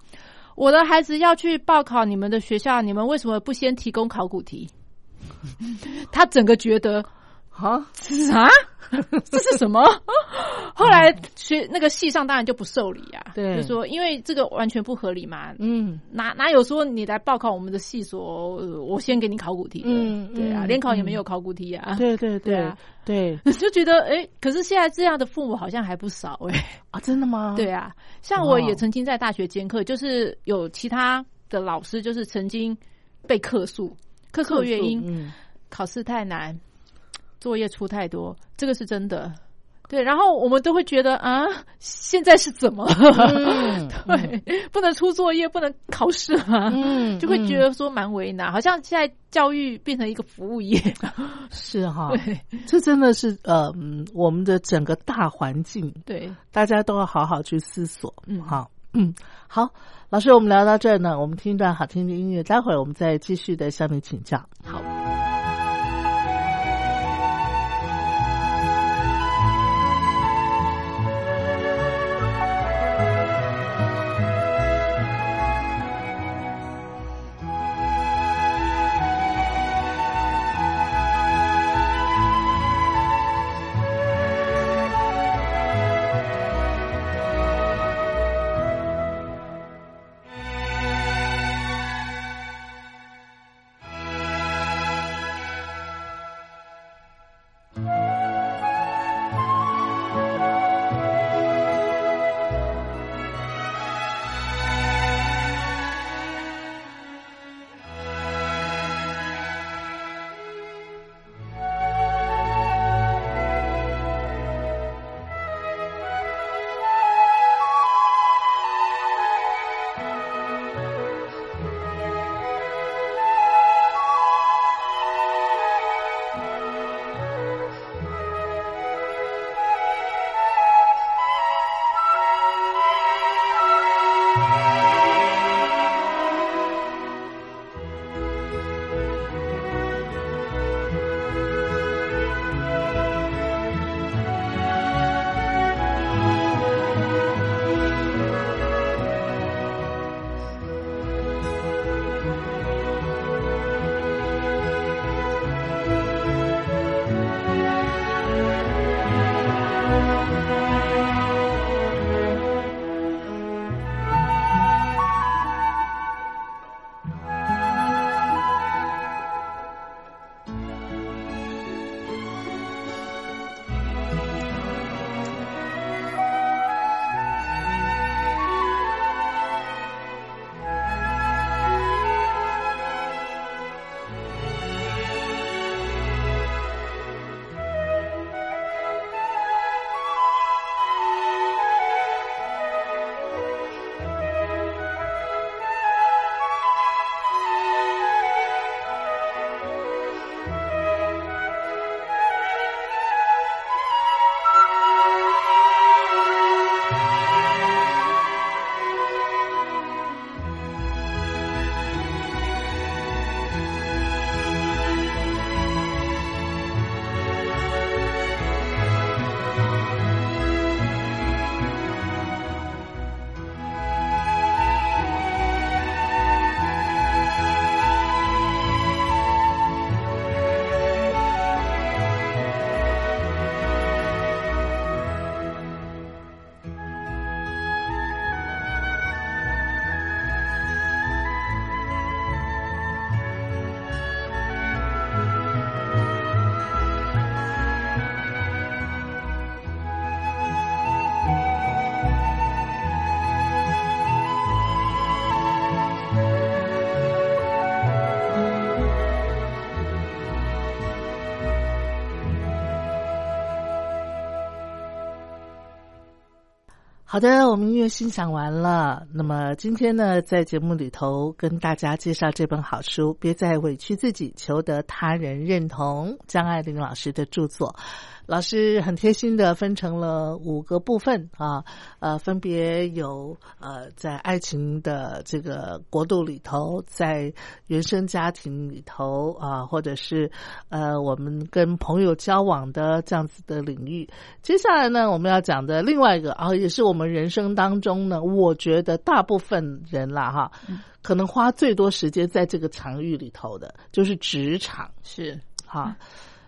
[0.59, 4.69] 我的孩子要去报考你们的学校，你们为什么不先提供考古题？
[6.11, 7.05] 他整个觉得
[7.59, 8.49] 好，啥？
[9.31, 9.83] 这是什么？
[10.75, 19.89] 后来学那个系上当然就不受理啊，对就说因为这个完全不合理嘛，嗯哪哪有说你来报考我们的系所，呃我先给你考古题的？
[19.91, 21.97] 嗯对啊，嗯联考也没有考古题啊。
[21.99, 27.55] 对对对对啊对就觉得哎、可是现在这样的父母好像还不少哎、啊，真的吗？
[27.57, 27.93] 对啊，
[28.23, 32.75] 像哦我也曾经在大学兼课，就是有其他的老师就是曾经
[33.27, 33.95] 被客诉，
[34.31, 35.31] 客诉原因、嗯
[35.71, 36.59] 考试太难，
[37.41, 39.33] 作业出太多，这个是真的。
[39.89, 41.47] 对，然后我们都会觉得啊，
[41.79, 42.87] 现在是怎么
[44.07, 50.79] 对，不能出作业，不能考试啊，嗯就会觉得说蛮为难，好像现在教育变成一个服务业。
[51.51, 58.13] 是哈，对这真的是呃，嗯我们的整个大环境，对，大家都要好好去思索。
[58.27, 59.15] 嗯好，嗯，
[59.47, 59.71] 好，
[60.11, 64.37] 老师，我们聊到这儿呢，我们听一段好听的音乐，待会儿我们再继续的向你请教。
[64.63, 64.83] 好。
[267.19, 269.05] 好的，我们音乐欣赏完了。
[269.13, 277.75] 那么今天呢，在节目里头跟大家介绍这本好书《别再委屈自己，求得他人认同》，张爱玲老师的著作。
[278.29, 281.65] 老师很贴心的分成了五个部分啊，
[281.99, 287.33] 呃，分别有呃，在爱情的这个国度里头，在
[287.67, 290.31] 原生家庭里头啊，或者是
[290.69, 294.09] 呃，我们跟朋友交往的这样子的领域。
[294.41, 297.09] 接下来呢，我们要讲的另外一个啊，也是我们。
[297.09, 305.97] 人生当中呢，我觉得大部分人啦哈，嗯可能花最多时间在这个场域里头的，就是职场是哈。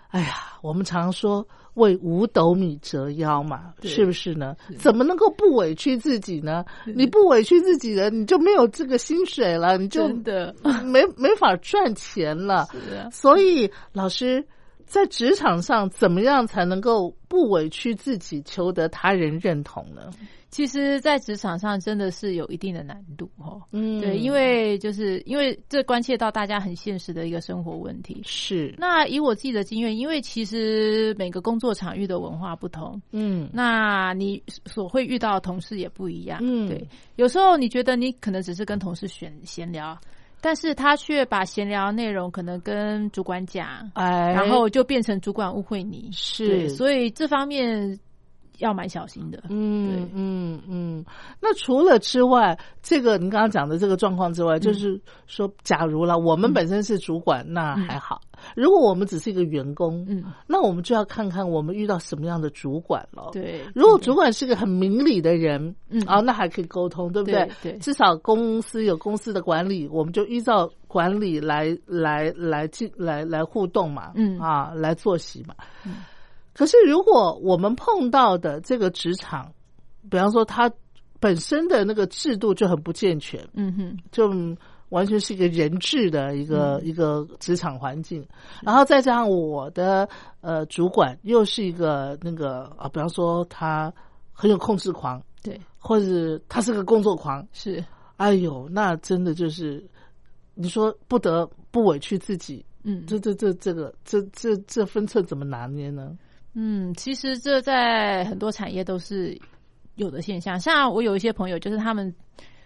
[0.08, 1.48] 哎呀，我们常说
[1.80, 4.54] 为五斗米折腰嘛，是不是呢？
[4.78, 6.64] 怎么能够不委屈自己呢？
[6.86, 10.54] 你不委屈自己了，你就没有这个薪水了，你就真的
[10.84, 12.66] 没没法赚钱了。
[13.10, 14.46] 所以，老师
[14.90, 20.10] 在职场上怎么样才能够不委屈自己，求得他人认同呢？
[20.50, 23.62] 其实，在职场上真的是有一定的难度哦。
[23.70, 28.20] 嗯对，因为就是因为这关切到大家很现实的一个生活问题。
[28.24, 36.40] 是那以我自己的经验，因为其实每个工作场域的文化不同，嗯那你所会遇到的同事也不一样。
[36.42, 36.84] 嗯对，
[37.14, 39.96] 有时候你觉得你可能只是跟同事闲闲聊，
[40.40, 46.10] 但是他却把闲聊内容可能跟主管讲，然后就变成主管误会你。
[46.12, 47.98] 是所以这方面
[48.60, 49.42] 要蛮小心的。
[49.48, 51.04] 嗯对嗯嗯。
[51.40, 58.16] 那除了之外，这个您刚刚讲的这个状况之外，就是说，假如了我们本身是主管，那还好；
[58.54, 63.30] 如果我们只是一个员工，嗯，那我们就要看看我们遇到什么样的主管了。。
[63.32, 67.44] 对，如果主管是个很明理的人，嗯啊，那还可以沟通，对不对？
[67.62, 75.54] 对对至少公司有公司的管理，我们就依照管理来来来进来来互动嘛，嗯啊，来作息嘛。
[76.52, 79.52] 可是如果我们碰到的这个职场，
[80.10, 80.70] 比方说它
[81.20, 84.30] 本身的那个制度就很不健全，嗯哼，就
[84.88, 88.26] 完全是一个人质的一个、一个职场环境，
[88.62, 90.08] 然后再加上我的
[90.40, 93.92] 呃主管又是一个那个啊，比方说他
[94.32, 97.84] 很有控制狂，对，或者他是个工作狂，是，
[98.16, 99.86] 哎呦，那真的就是
[100.54, 106.18] 你说不得不委屈自己，嗯，这这这这个这这这分寸怎么拿捏呢？
[106.54, 109.38] 嗯，其实这在很多产业都是
[109.94, 110.58] 有的现象。
[110.58, 112.12] 像我有一些朋友，就是他们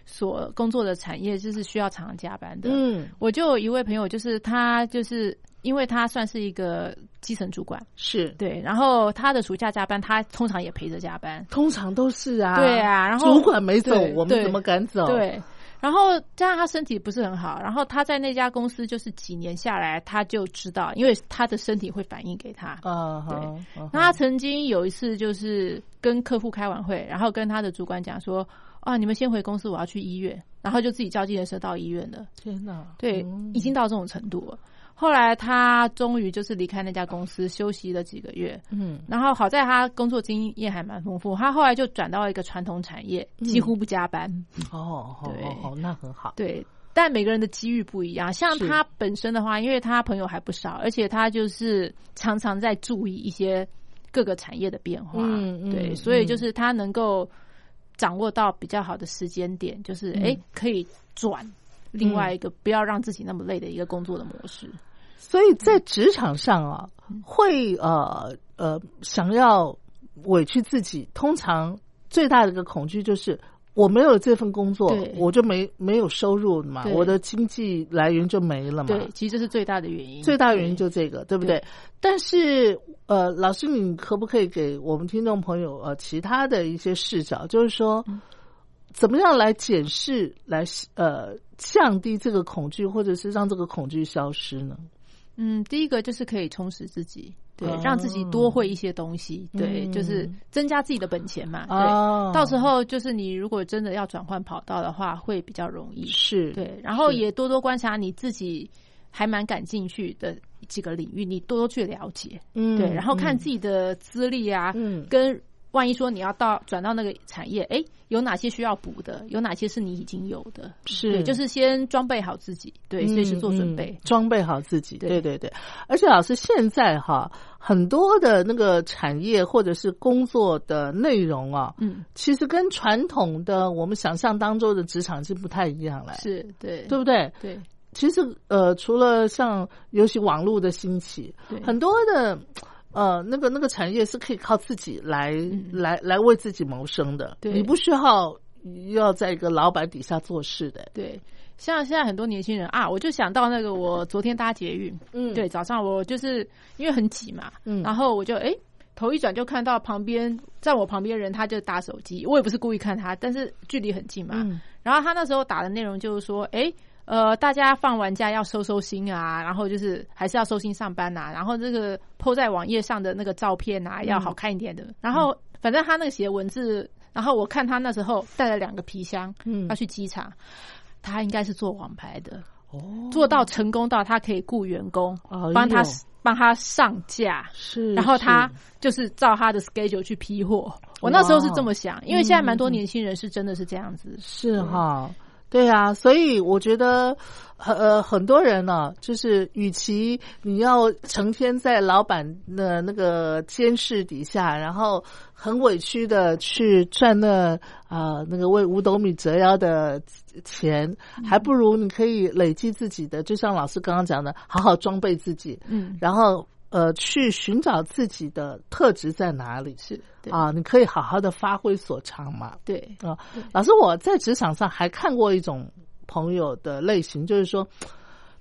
[0.05, 2.69] 所工作的产业就是需要常常加班的。
[2.71, 11.45] 嗯，我就有一位朋友，就是他就是因为他算是一个基层主管，是，对，然后他的暑假加班，他通常也陪着加班。
[11.49, 15.41] 通常都是啊，对啊然后主管没走我们怎么敢走？，对，
[15.79, 22.75] 然后加上他身体不是很好，然后他在那家公司就是几年下来，他就知道，因为他的身体会反映给他。
[22.81, 28.47] 对啊那他曾经有一次就是跟客户开完会，然后跟他的主管讲说
[28.81, 32.25] ：“啊，你们先回公司，我要去医院。”然后就自己叫计程车到医院了。
[32.35, 34.57] 天哪，对，嗯已经到这种程度了。
[34.97, 38.59] 后来他终于就是离开那家公司，休息了几个月。
[38.71, 44.31] 嗯然后好在他工作经验还蛮丰富，他后来就转到一个传统产业，几乎不加班。
[44.71, 48.31] 哦，好对那很好，对，但每个人的机遇不一样。
[48.31, 53.67] 像他本身的话，因为他朋友还不少，而且他就是常常在注意一些
[54.11, 55.19] 各个产业的变化。
[55.21, 57.29] 嗯嗯对，所以嗯就是他能够
[57.97, 61.45] 掌握到比较好的时间点，就是哎、诶可以转
[61.97, 64.69] 另外一个不要让自己那么累的一个工作的模式。
[65.17, 66.89] 所以在职场上啊，
[67.23, 69.77] 会呃呃想要
[70.25, 71.77] 委屈自己，通常
[72.09, 73.39] 最大的一个恐惧就是。
[73.75, 78.87] 我没有这份工作，我就没没有收入嘛，我的经济来源就没了嘛。
[78.87, 80.23] 对，其实这是最大的原因。
[80.23, 81.61] 最大原因就这个，对不对？
[81.99, 88.21] 但是，呃，老师，你可不可以给我们听众朋友呃其他的一些视角，就是说，嗯
[88.95, 94.77] 怎么样来检视，来呃降低这个恐惧，或者是让这个恐惧消失呢？
[95.35, 101.75] 嗯，第一个就是可以充实自己，对，哦让自己多会一些东西，对，嗯就是增加自己的本钱嘛，对。
[101.75, 106.05] 哦到时候就是你如果真的要转换跑道的话，会比较容易。
[106.07, 108.69] 是对，然后也多多观察你自己
[109.11, 110.37] 还蛮感兴趣的
[110.69, 112.39] 几个领域，你多多去了解。
[112.53, 115.37] 嗯对，然后看嗯自己的资历啊，嗯跟
[115.75, 121.11] 万一说你要到转到那个产业，哎，有哪些需要补的，有哪些是你已经有的，是。
[121.11, 123.91] 对，就是先装备好自己，对，随时做准备。
[123.91, 124.01] 嗯嗯。
[124.05, 124.97] 装备好自己。
[124.97, 125.09] 对。
[125.09, 125.51] 对对对，
[125.87, 137.29] 而且老师现在哈，很多的那个产业或者是工作的内容啊，嗯，其实跟传统的我们想象当中的职场是不太一样了，是对，对不对？
[137.41, 137.59] 对。
[137.91, 141.61] 其实呃，除了像尤其网络的兴起，对。
[141.63, 142.37] 很多的
[142.95, 145.69] 呃那个那个产业是可以靠自己来、嗯。
[145.71, 147.51] 来来为自己谋生的，对。
[147.53, 148.35] 你不需要
[148.93, 151.19] 要在一个老板底下做事的，对。
[151.57, 155.33] 像现在很多年轻人啊，我就想到那个我昨天搭捷运，嗯。
[155.33, 157.83] 对，早上我就是因为很挤嘛，嗯。
[157.83, 158.53] 然后我就哎、
[158.95, 164.59] 头一转就看到旁边在我旁边人他就打手机，我也不是故意看他，但是距离很近嘛，嗯。
[164.83, 166.71] 然后他那时候打的内容就是说，哎、
[167.05, 174.85] 呃，大家放完假要收收心啊，然后就是还是要收心上班呐、然后这个 PO 在网页上的那个照片啊，要好看一点的。
[175.01, 179.67] 然后反正他那个写文字然后我看他那时候带了两个皮箱，嗯。
[179.69, 180.31] 要去机场，
[181.01, 182.41] 他应该是做网牌的，
[182.71, 182.81] 哦，
[183.11, 185.17] 做到成功到他可以雇员工
[185.53, 185.83] 帮他
[186.23, 188.49] 帮他上架，是，然后他
[188.79, 190.73] 就是照他的 schedule 去批货。
[191.01, 194.15] 我那时候是这么想，因为现在蛮多年轻人是真的是这样子。
[194.19, 195.09] 是哈，
[195.55, 197.15] 对啊，所以我觉得，
[197.55, 205.01] 呃，很多人呢、就是与其你要成天在老板的那个监视底下，然后
[205.31, 207.53] 很委屈的去赚那
[207.87, 210.01] 啊、呃那个为五斗米折腰的
[210.43, 210.93] 钱，
[211.25, 216.45] 还不如你可以累积自己的，就像老师刚刚讲的，好好装备自己，嗯，然后
[216.75, 219.73] 呃，去寻找自己的特质在哪里。
[219.79, 219.97] 是
[220.29, 222.57] 啊，你可以好好的发挥所长嘛。
[222.65, 223.17] 对，啊，
[223.53, 225.71] 老师，我在职场上还看过一种
[226.05, 227.65] 朋友的类型，就是说，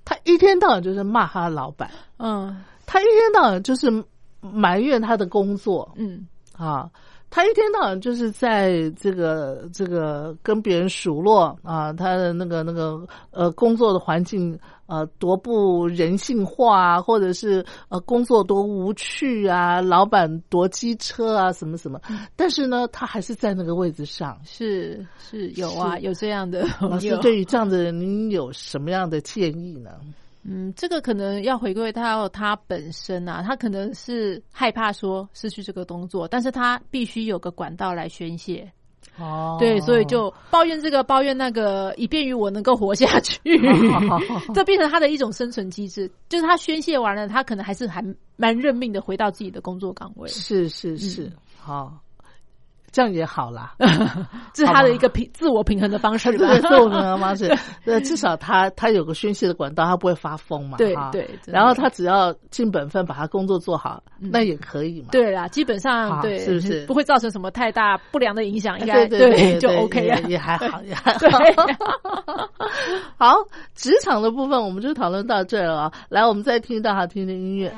[0.05, 2.64] 他一天到晚就是骂他的老板，嗯。
[2.87, 4.05] 他一天到晚就是
[4.41, 5.93] 埋怨他的工作。
[5.95, 6.26] 嗯。
[6.57, 6.91] 啊，
[7.35, 14.57] 他一天到晚就是在这个这个跟别人数落啊，他的那个那个呃工作的环境
[14.87, 22.01] 呃多不人性化啊，或者是呃工作多无趣啊，老板多机车啊，什么什么，
[22.37, 24.39] 但是呢，他还是在那个位置上。
[24.45, 27.16] 是是有啊，是有这样的老师。
[27.16, 29.91] 对于这样的人，您有什么样的建议呢？
[30.47, 38.70] 嗯，这个可能要回归到他本身啊，他可能是害怕说失去这个工作，但是他必须有个管道来宣泄。
[39.16, 43.40] 哦对，所以就抱怨这个，抱怨那个，以便于我能够活下去。
[44.53, 48.03] 这变成他的一种生存机制，就是他宣泄完了，他可能还是还
[48.36, 51.97] 蛮认命的回到自己的工作岗位，是是是，好、
[52.95, 53.74] 这样也好啦。
[54.55, 56.38] 这是他的一个平自我平衡的方式吧。
[56.38, 57.53] 这个做的方式，
[57.84, 60.78] 呃，至少他他有个宣泄的管道，他不会发疯嘛。
[60.78, 65.09] 哈对对然后他只要尽本分，把他工作做好，那也可以嘛。
[65.11, 68.78] 对啦，基本上对，是不是不会造成什么太大不良的影响？
[68.78, 70.34] 应哎该对就 OK 了也。
[70.34, 71.28] 也还好， 也还好。
[73.16, 73.36] 好，
[73.74, 75.92] 职场的部分我们就讨论到这儿了啊。
[76.09, 77.74] 来，我们再听到好听的音乐。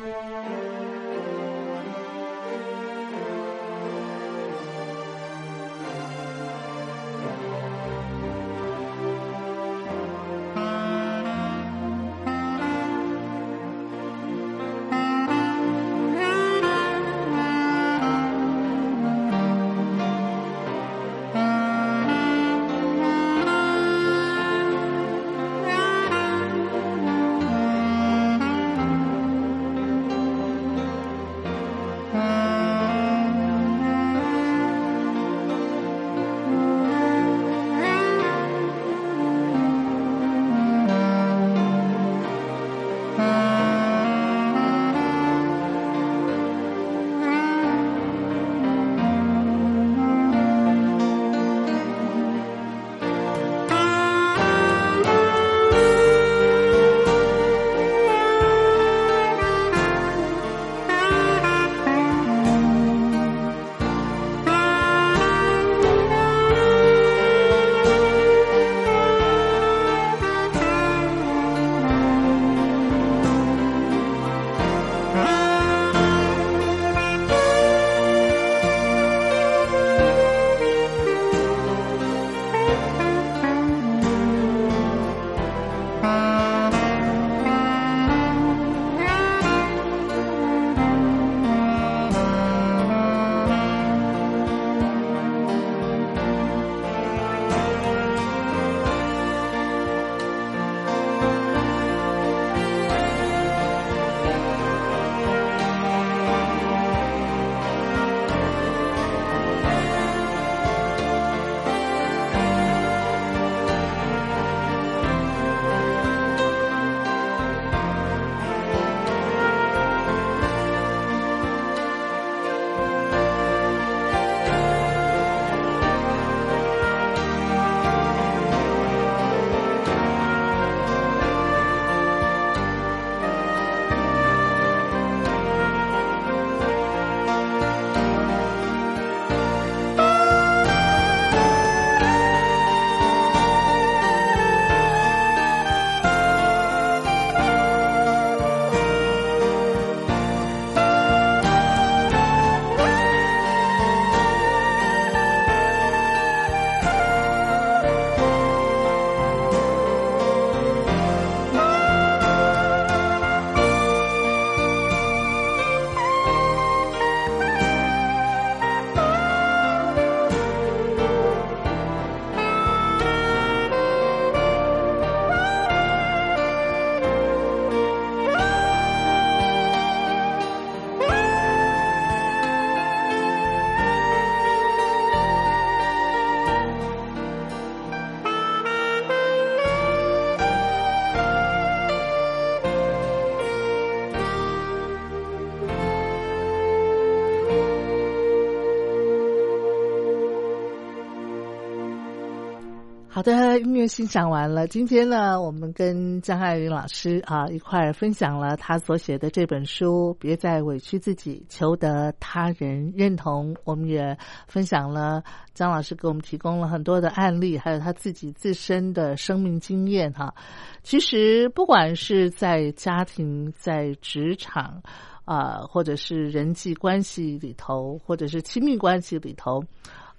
[203.17, 204.67] 好的，音乐欣赏完了。
[204.67, 213.55] 今天呢，我们跟张爱玲老师啊一块儿分享了他所写的这本书《别再委屈自己，求得他人认同》。
[213.65, 220.35] 我们也分享了张老师给我们提供了很多的案例，还有他自己自身的生命经验哈。
[220.83, 224.83] 其实，不管是在家庭、在职场
[225.25, 229.65] 啊，或者是人际关系里头，或者是亲密关系里头。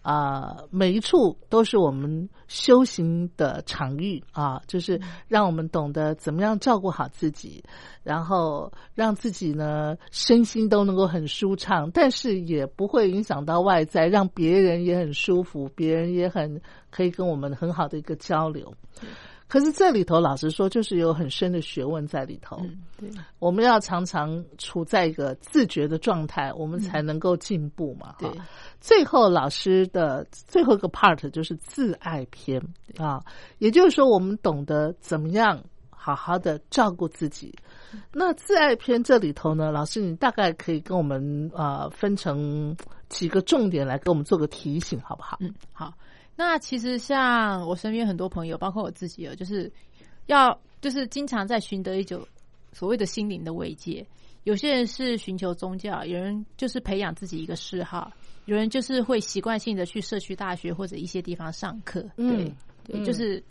[0.07, 7.61] 啊，每一处都是我们修行的场域啊，就是让我们懂得怎么样照顾好自己，
[8.03, 18.73] 然后让自己呢身心都能够很舒畅，但是也不会影响到外在，让别人也很舒服，别人也很可以跟我们很好的一个交流。
[19.47, 22.57] 可是这里头，老实说，就是有很深的学问在里头。
[22.59, 28.15] 嗯对，我们要常常处在一个自觉的状态，我们才能够进步嘛。
[28.19, 28.29] 对，
[28.81, 32.61] 最后老师的最后一个 part 就是自爱篇
[32.97, 33.23] 啊，
[33.59, 37.55] 也就是说，我们懂得怎么样好好的照顾自己。
[38.11, 42.75] 那自爱篇这里头呢，老师你大概可以跟我们啊分成
[43.07, 45.37] 几个重点来给我们做个提醒，好不好？
[45.39, 45.93] 嗯，好。
[46.38, 49.69] 那其实像我身边很多朋友，包括我自己，哦，就是
[50.27, 52.25] 要就是经常在寻得一种
[52.71, 54.05] 所谓的心灵的慰藉。
[54.43, 58.13] 有些人是寻求宗教，有人就是培养自己一个嗜好，
[58.45, 62.05] 有人就是会习惯性的去社区大学或者一些地方上课。
[62.15, 62.53] 对
[62.85, 63.43] 对，就是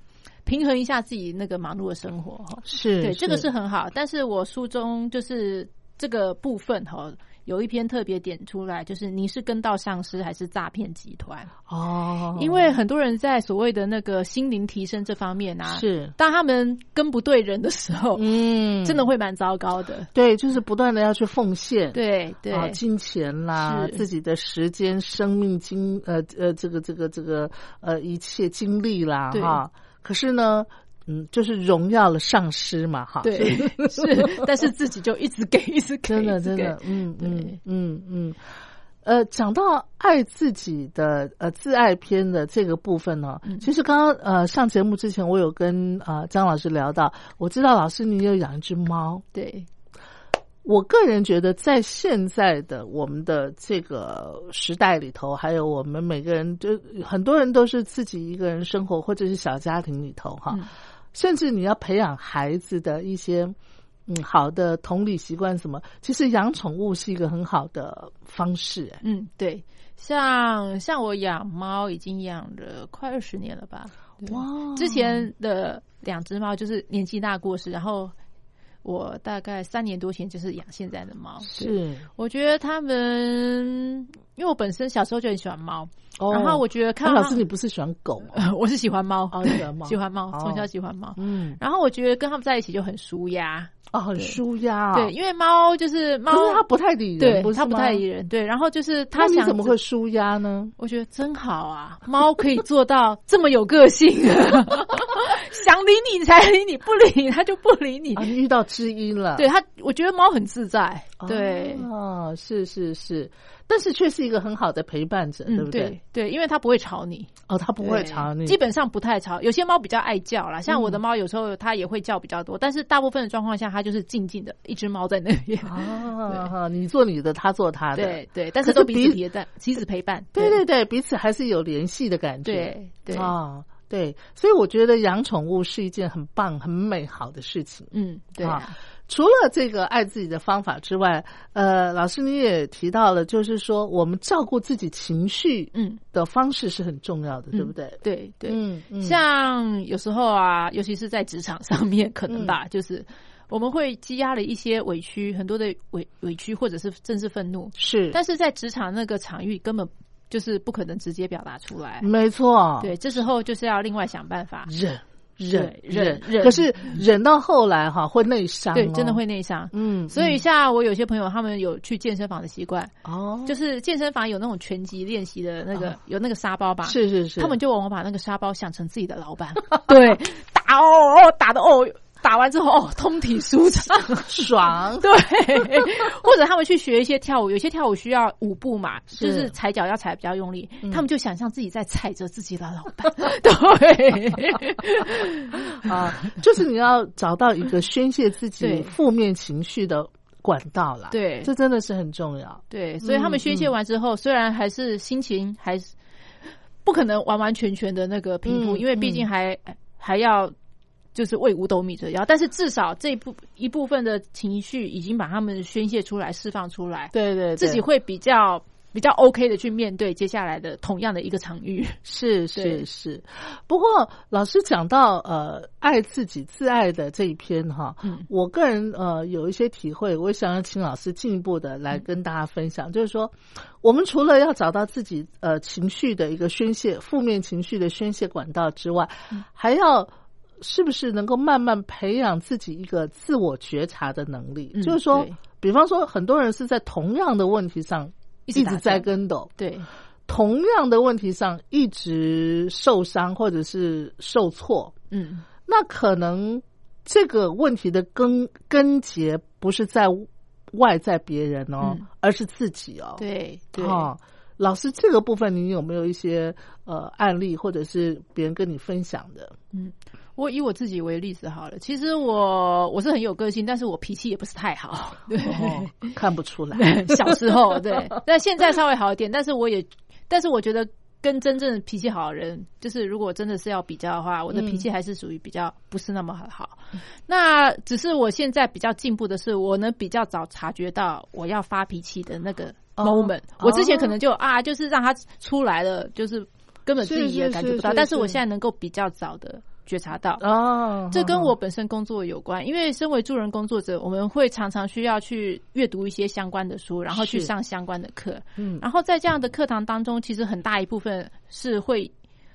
[0.44, 2.58] 平衡一下自己那个忙碌的生活哈。
[2.64, 3.90] 是对，这个是很好。
[3.92, 5.68] 但是我书中就是
[5.98, 7.12] 这个部分哈。
[7.46, 12.36] 有一篇特别点出来，就是你是跟到上司还是诈骗集团哦？
[12.40, 20.06] 因为很多人在所谓的那个心灵提升这方面啊，是当他们跟不对人的时候，嗯，真的会蛮糟糕的。
[20.12, 29.70] 对，就是不断的要去奉献，对对，金钱啦，自己的时间、生命、经呃呃，这个这个这个呃一切精力啦，哈。
[30.02, 30.66] 可是呢。
[31.06, 33.56] 嗯，就是荣耀了上师嘛，哈，对，
[33.88, 34.02] 是，
[34.46, 38.34] 但是自己就一直给， 一直给，真的，真的，嗯嗯嗯嗯，
[39.04, 49.64] 呃，讲到爱自己的呃自爱篇的这个部分呢，其实刚刚呃上节目之前，我有跟啊张老师聊到，我知道老师你有养一只猫，对，
[50.64, 56.70] 我个人觉得在现在的我们的这个时代里头，还有我们每个人，就
[57.04, 60.58] 很多人都是自己一个人生活，或者是小家庭里头，哈。
[61.16, 63.42] 甚至你要培养孩子的一些
[64.04, 68.92] 嗯好的同理习惯什么，其实养宠物是一个很好的方式。
[69.02, 69.64] 嗯，对，
[69.96, 73.86] 像像我养猫已经养了快二十年了吧？
[74.30, 74.44] 哇，
[74.76, 78.10] 之前的两只猫就是年纪大过世，然后
[78.86, 81.38] 我大概三年多前就是养现在的猫。
[81.40, 84.06] 是，我觉得他们。
[84.36, 85.88] 因为我本身小时候就很喜欢猫，
[86.20, 88.22] 然后我觉得看老师你不是喜欢狗，
[88.54, 91.14] 我是喜欢猫，喜欢猫，喜欢猫，从小喜欢猫。
[91.16, 94.94] 嗯，然后我觉得跟他们在一起就很舒压，哦，很舒压。
[94.94, 98.28] 对，因为猫就是猫，它不太理人，对，它不太理人。
[98.28, 100.68] 对，然后就是它想怎么会舒压呢？
[100.76, 104.10] 我觉得真好啊，猫可以做到这么有个性，
[105.64, 108.14] 想理你才理你，不理你它就不理你。
[108.24, 111.02] 遇到知音了，对他，我觉得猫很自在。
[111.26, 113.30] 对，哦，是是是。
[113.68, 116.00] 但是却是一个很好的陪伴者，对不对？
[116.12, 119.42] 对，因为它不会吵你哦，它不会吵你，基本上不太吵。
[119.42, 125.58] 有些猫比较爱叫啦，像我的猫有时候它也会叫比较多，但是大部分的状况下，它就是静静的一只猫在那边。
[125.64, 130.24] 啊， 你做你的，它做它的，对对，但是都彼此陪伴，彼此陪伴。
[130.32, 132.52] 对对对，彼此还是有联系的感觉。
[132.52, 133.75] 对对啊，对，
[134.34, 137.86] 所以我觉得养宠物是一件很棒、很美好的事情。
[137.92, 138.46] 嗯，对。
[139.08, 147.88] 除了这个爱自己的方法之外，呃，老师你也提到了，就是说我们照顾自己情绪，嗯，的方式是很重要的，对不对？
[148.02, 153.06] 对对，嗯，像有时候啊，尤其是在职场上面，可能吧，就是
[153.48, 159.88] 我们会积压了一些委屈，很多的委委屈，或者是甚至愤怒，是，但是在职场那个场域根本
[160.28, 164.66] 就是不可能直接表达出来，没错，对，这时候就是要另外想办法。
[164.70, 164.98] 忍。
[165.38, 169.68] 忍忍忍，可是忍到后来哈会内伤，对，真的会内伤。
[169.74, 176.84] 嗯，所以像我有些朋友，他们有去健身房的习惯，哦，就是健身房有那种拳击练习的那个，有那个沙包吧？
[176.88, 179.52] 是是是，他们就往往把那个沙包想成自己的老板，
[179.86, 180.08] 对，
[180.54, 181.86] 打哦哦打的哦。
[182.22, 183.96] 打完之后哦，通体舒畅，
[184.28, 184.98] 爽。
[185.00, 185.10] 对，
[186.22, 193.12] 或者他们去学一些跳舞，有些跳舞需要舞步嘛，就是踩脚要踩比较用力，他们就想象自己在踩着自己的老板。
[193.42, 194.28] 对，
[195.90, 200.06] 啊，就是你要找到一个宣泄自己负面情绪的
[200.42, 201.08] 管道了。
[201.12, 202.60] 对，这真的是很重要。
[202.68, 205.94] 对，所以他们宣泄完之后，虽然还是心情还是。
[206.84, 209.58] 不可能完完全全的那个平复，嗯因为毕竟还
[209.98, 210.48] 还要
[211.16, 212.24] 就是为五斗米折腰。
[212.26, 218.62] 但是至少这一部一部分的情绪已经把他们宣泄出来、释放出来，对对对自己会比较
[218.92, 221.86] 比较 OK 的去面对接下来的同样的一个场域。
[222.02, 223.22] 是是是，
[223.66, 233.30] 不过老师讲到呃爱自己自爱的这一篇哈，嗯我个人呃有一些体会，我想要请老师进一步的来跟大家分享，就是说
[233.80, 239.08] 我们除了要找到自己呃情绪的一个宣泄、负面情绪的宣泄管道之外，
[239.52, 240.08] 还要。
[240.62, 244.70] 是不是能够慢慢培养自己一个自我觉察的能力？
[244.74, 245.26] 嗯就是说，
[245.60, 248.10] 比方说，很多人是在同样的问题上
[248.46, 249.78] 一直栽跟斗，对，
[250.26, 256.60] 同样的问题上一直受伤或者是受挫，嗯，那可能
[257.04, 260.06] 这个问题的根根结不是在
[260.72, 263.14] 外在别人哦，嗯而是自己哦。
[263.18, 263.84] 对对。
[263.84, 264.18] 哦，
[264.56, 266.54] 老师这个部分你有没有一些
[266.84, 269.52] 呃案例，或者是别人跟你分享的？
[270.36, 275.84] 我以我自己为例子好了，其实我我是很有个性，但是我脾气也不是太好，对，哦，
[276.14, 277.04] 看不出来。
[277.16, 279.84] 小时候对，但现在稍微好一点，但是我也，
[280.28, 280.86] 但是我觉得
[281.22, 286.68] 跟真正脾气好的人，就是如果真的是要比较的话，我的脾气还是属于比较不是那么好。
[287.26, 293.40] 那只是我现在比较进步的是，我能比较早察觉到我要发脾气的那个哦 moment。
[293.60, 296.46] 我之前可能就啊，就是让他出来了，就是
[296.84, 300.36] 根本自己也感觉不到，是是但是我现在能够比较早的觉察到。
[300.42, 308.38] 哦，这跟我本身工作有关，因为身为助人工作者，我们会常常需要去阅读一些相关的书，然后去上相关的课。
[308.56, 312.10] 嗯然后在这样的课堂当中，其实很大一部分是会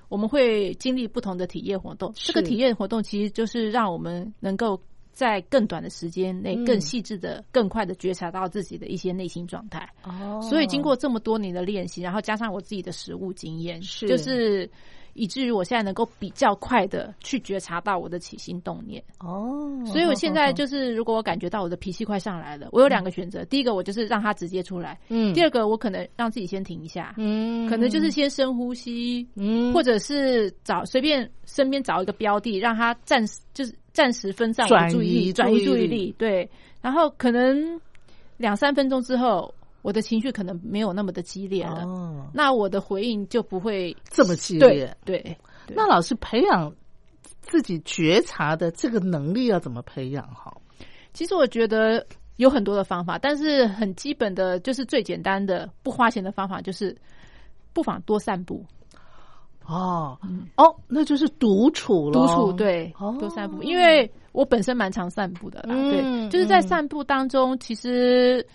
[0.10, 2.12] 我们会经历不同的体验活动。
[2.16, 4.80] 这个体验活动其实就是让我们能够
[5.14, 9.88] 在更短的时间内、嗯更细致的、更快的觉察到自己的一些内心状态。
[10.04, 14.70] 哦，所以经过这么多年的练习，然后加上我自己的实务经验，是就是
[15.14, 19.04] 以至于我现在能够比较快的去觉察到我的起心动念。
[19.20, 36.16] 哦，所以我现在就是，如果我感觉到我的脾气快上来了，我有两个选择：第一个，我就是让它直接出来；嗯第二个，我可能让自己先停一下，嗯可能就是先深呼吸，嗯或者是找随便身边找一个标的，让它暂时就是暂时分散我转的注意移力，转移注意力。
[36.18, 36.50] 对，
[36.82, 37.80] 然后可能
[38.38, 44.96] 两三分钟之后，我的情绪可能没有那么的激烈了，哦那我的回应就不会这么激烈。
[45.06, 45.20] 对。
[45.68, 46.74] 对那老师培养
[47.40, 50.60] 自己觉察的这个能力要怎么培养好？
[51.14, 52.06] 其实我觉得
[52.38, 56.98] 有很多的方法，但是很基本的就是最简单的不花钱的方法，就是
[57.74, 58.66] 不妨多散步。
[59.66, 60.18] 哦，
[60.58, 62.14] 哦，那就是独处了。
[62.14, 65.76] 独处对哦，多散步，因为我本身蛮常散步的啦。
[65.76, 68.46] 嗯对，就是在嗯散步当中，其实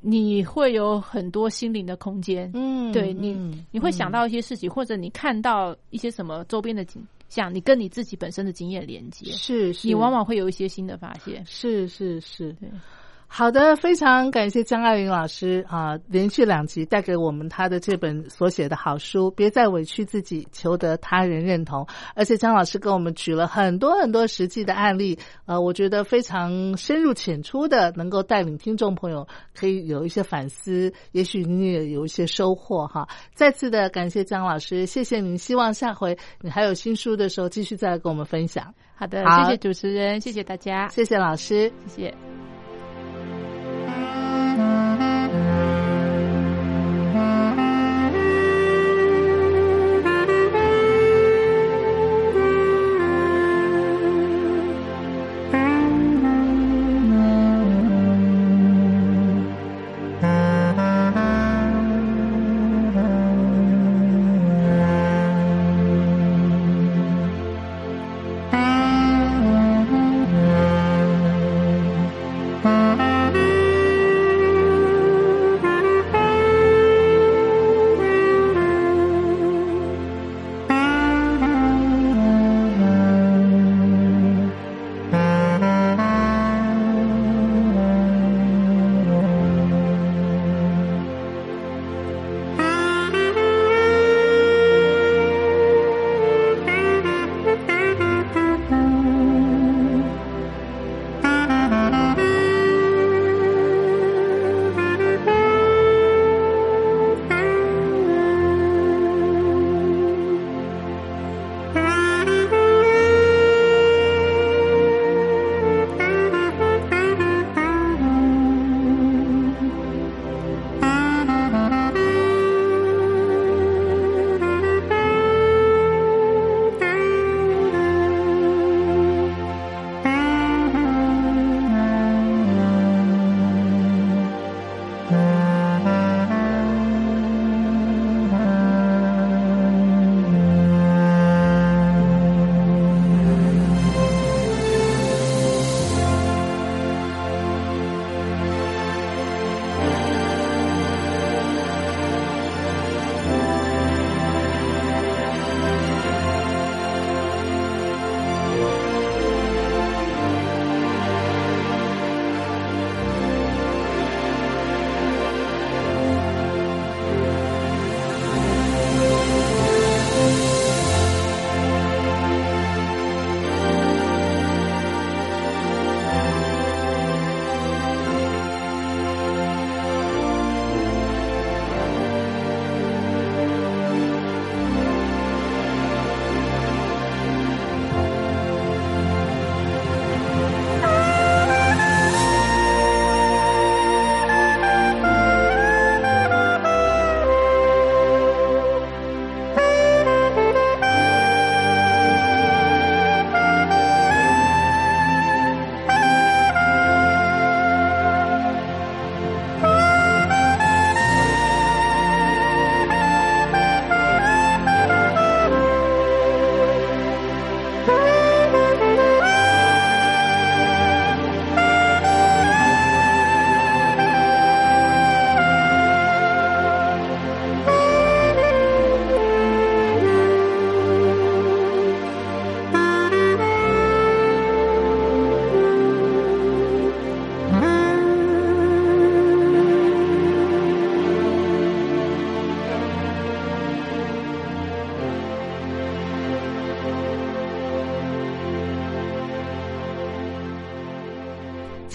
[0.00, 2.50] 你会有很多心灵的空间。
[2.54, 11.44] 嗯，对你嗯，你会想到一些事情，或者你看到一些什么周边的景象，你跟你自己本身的经验连接，是是，你往往会有一些新的发现。
[11.46, 12.68] 是是是对。
[13.38, 21.84] 好的，非常感谢张爱玲老师啊，连续两集带给我们他的这本所写的好书《别再委屈自己，求得他人认同》，
[22.14, 33.06] 而且张老师给我们举了很多很多实际的案例，呃，我觉得非常深入浅出的，能够带领听众朋友可以有一些反思，也许你也有一些收获哈。
[33.34, 41.70] 再次的感谢张老师，谢谢您，希望下回你还有新书的时候继续再来跟我们分享，好的，好谢谢主持人，谢谢大家，谢谢老师。
[41.86, 42.55] 谢谢。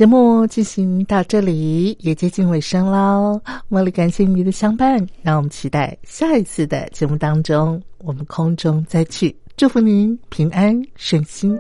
[0.02, 3.40] 节目进行到这里也接近尾声喽，
[3.70, 11.56] 茉莉感谢您的相伴，让我们期待下一次的节目当中，我们空中再聚，祝福您平安顺心。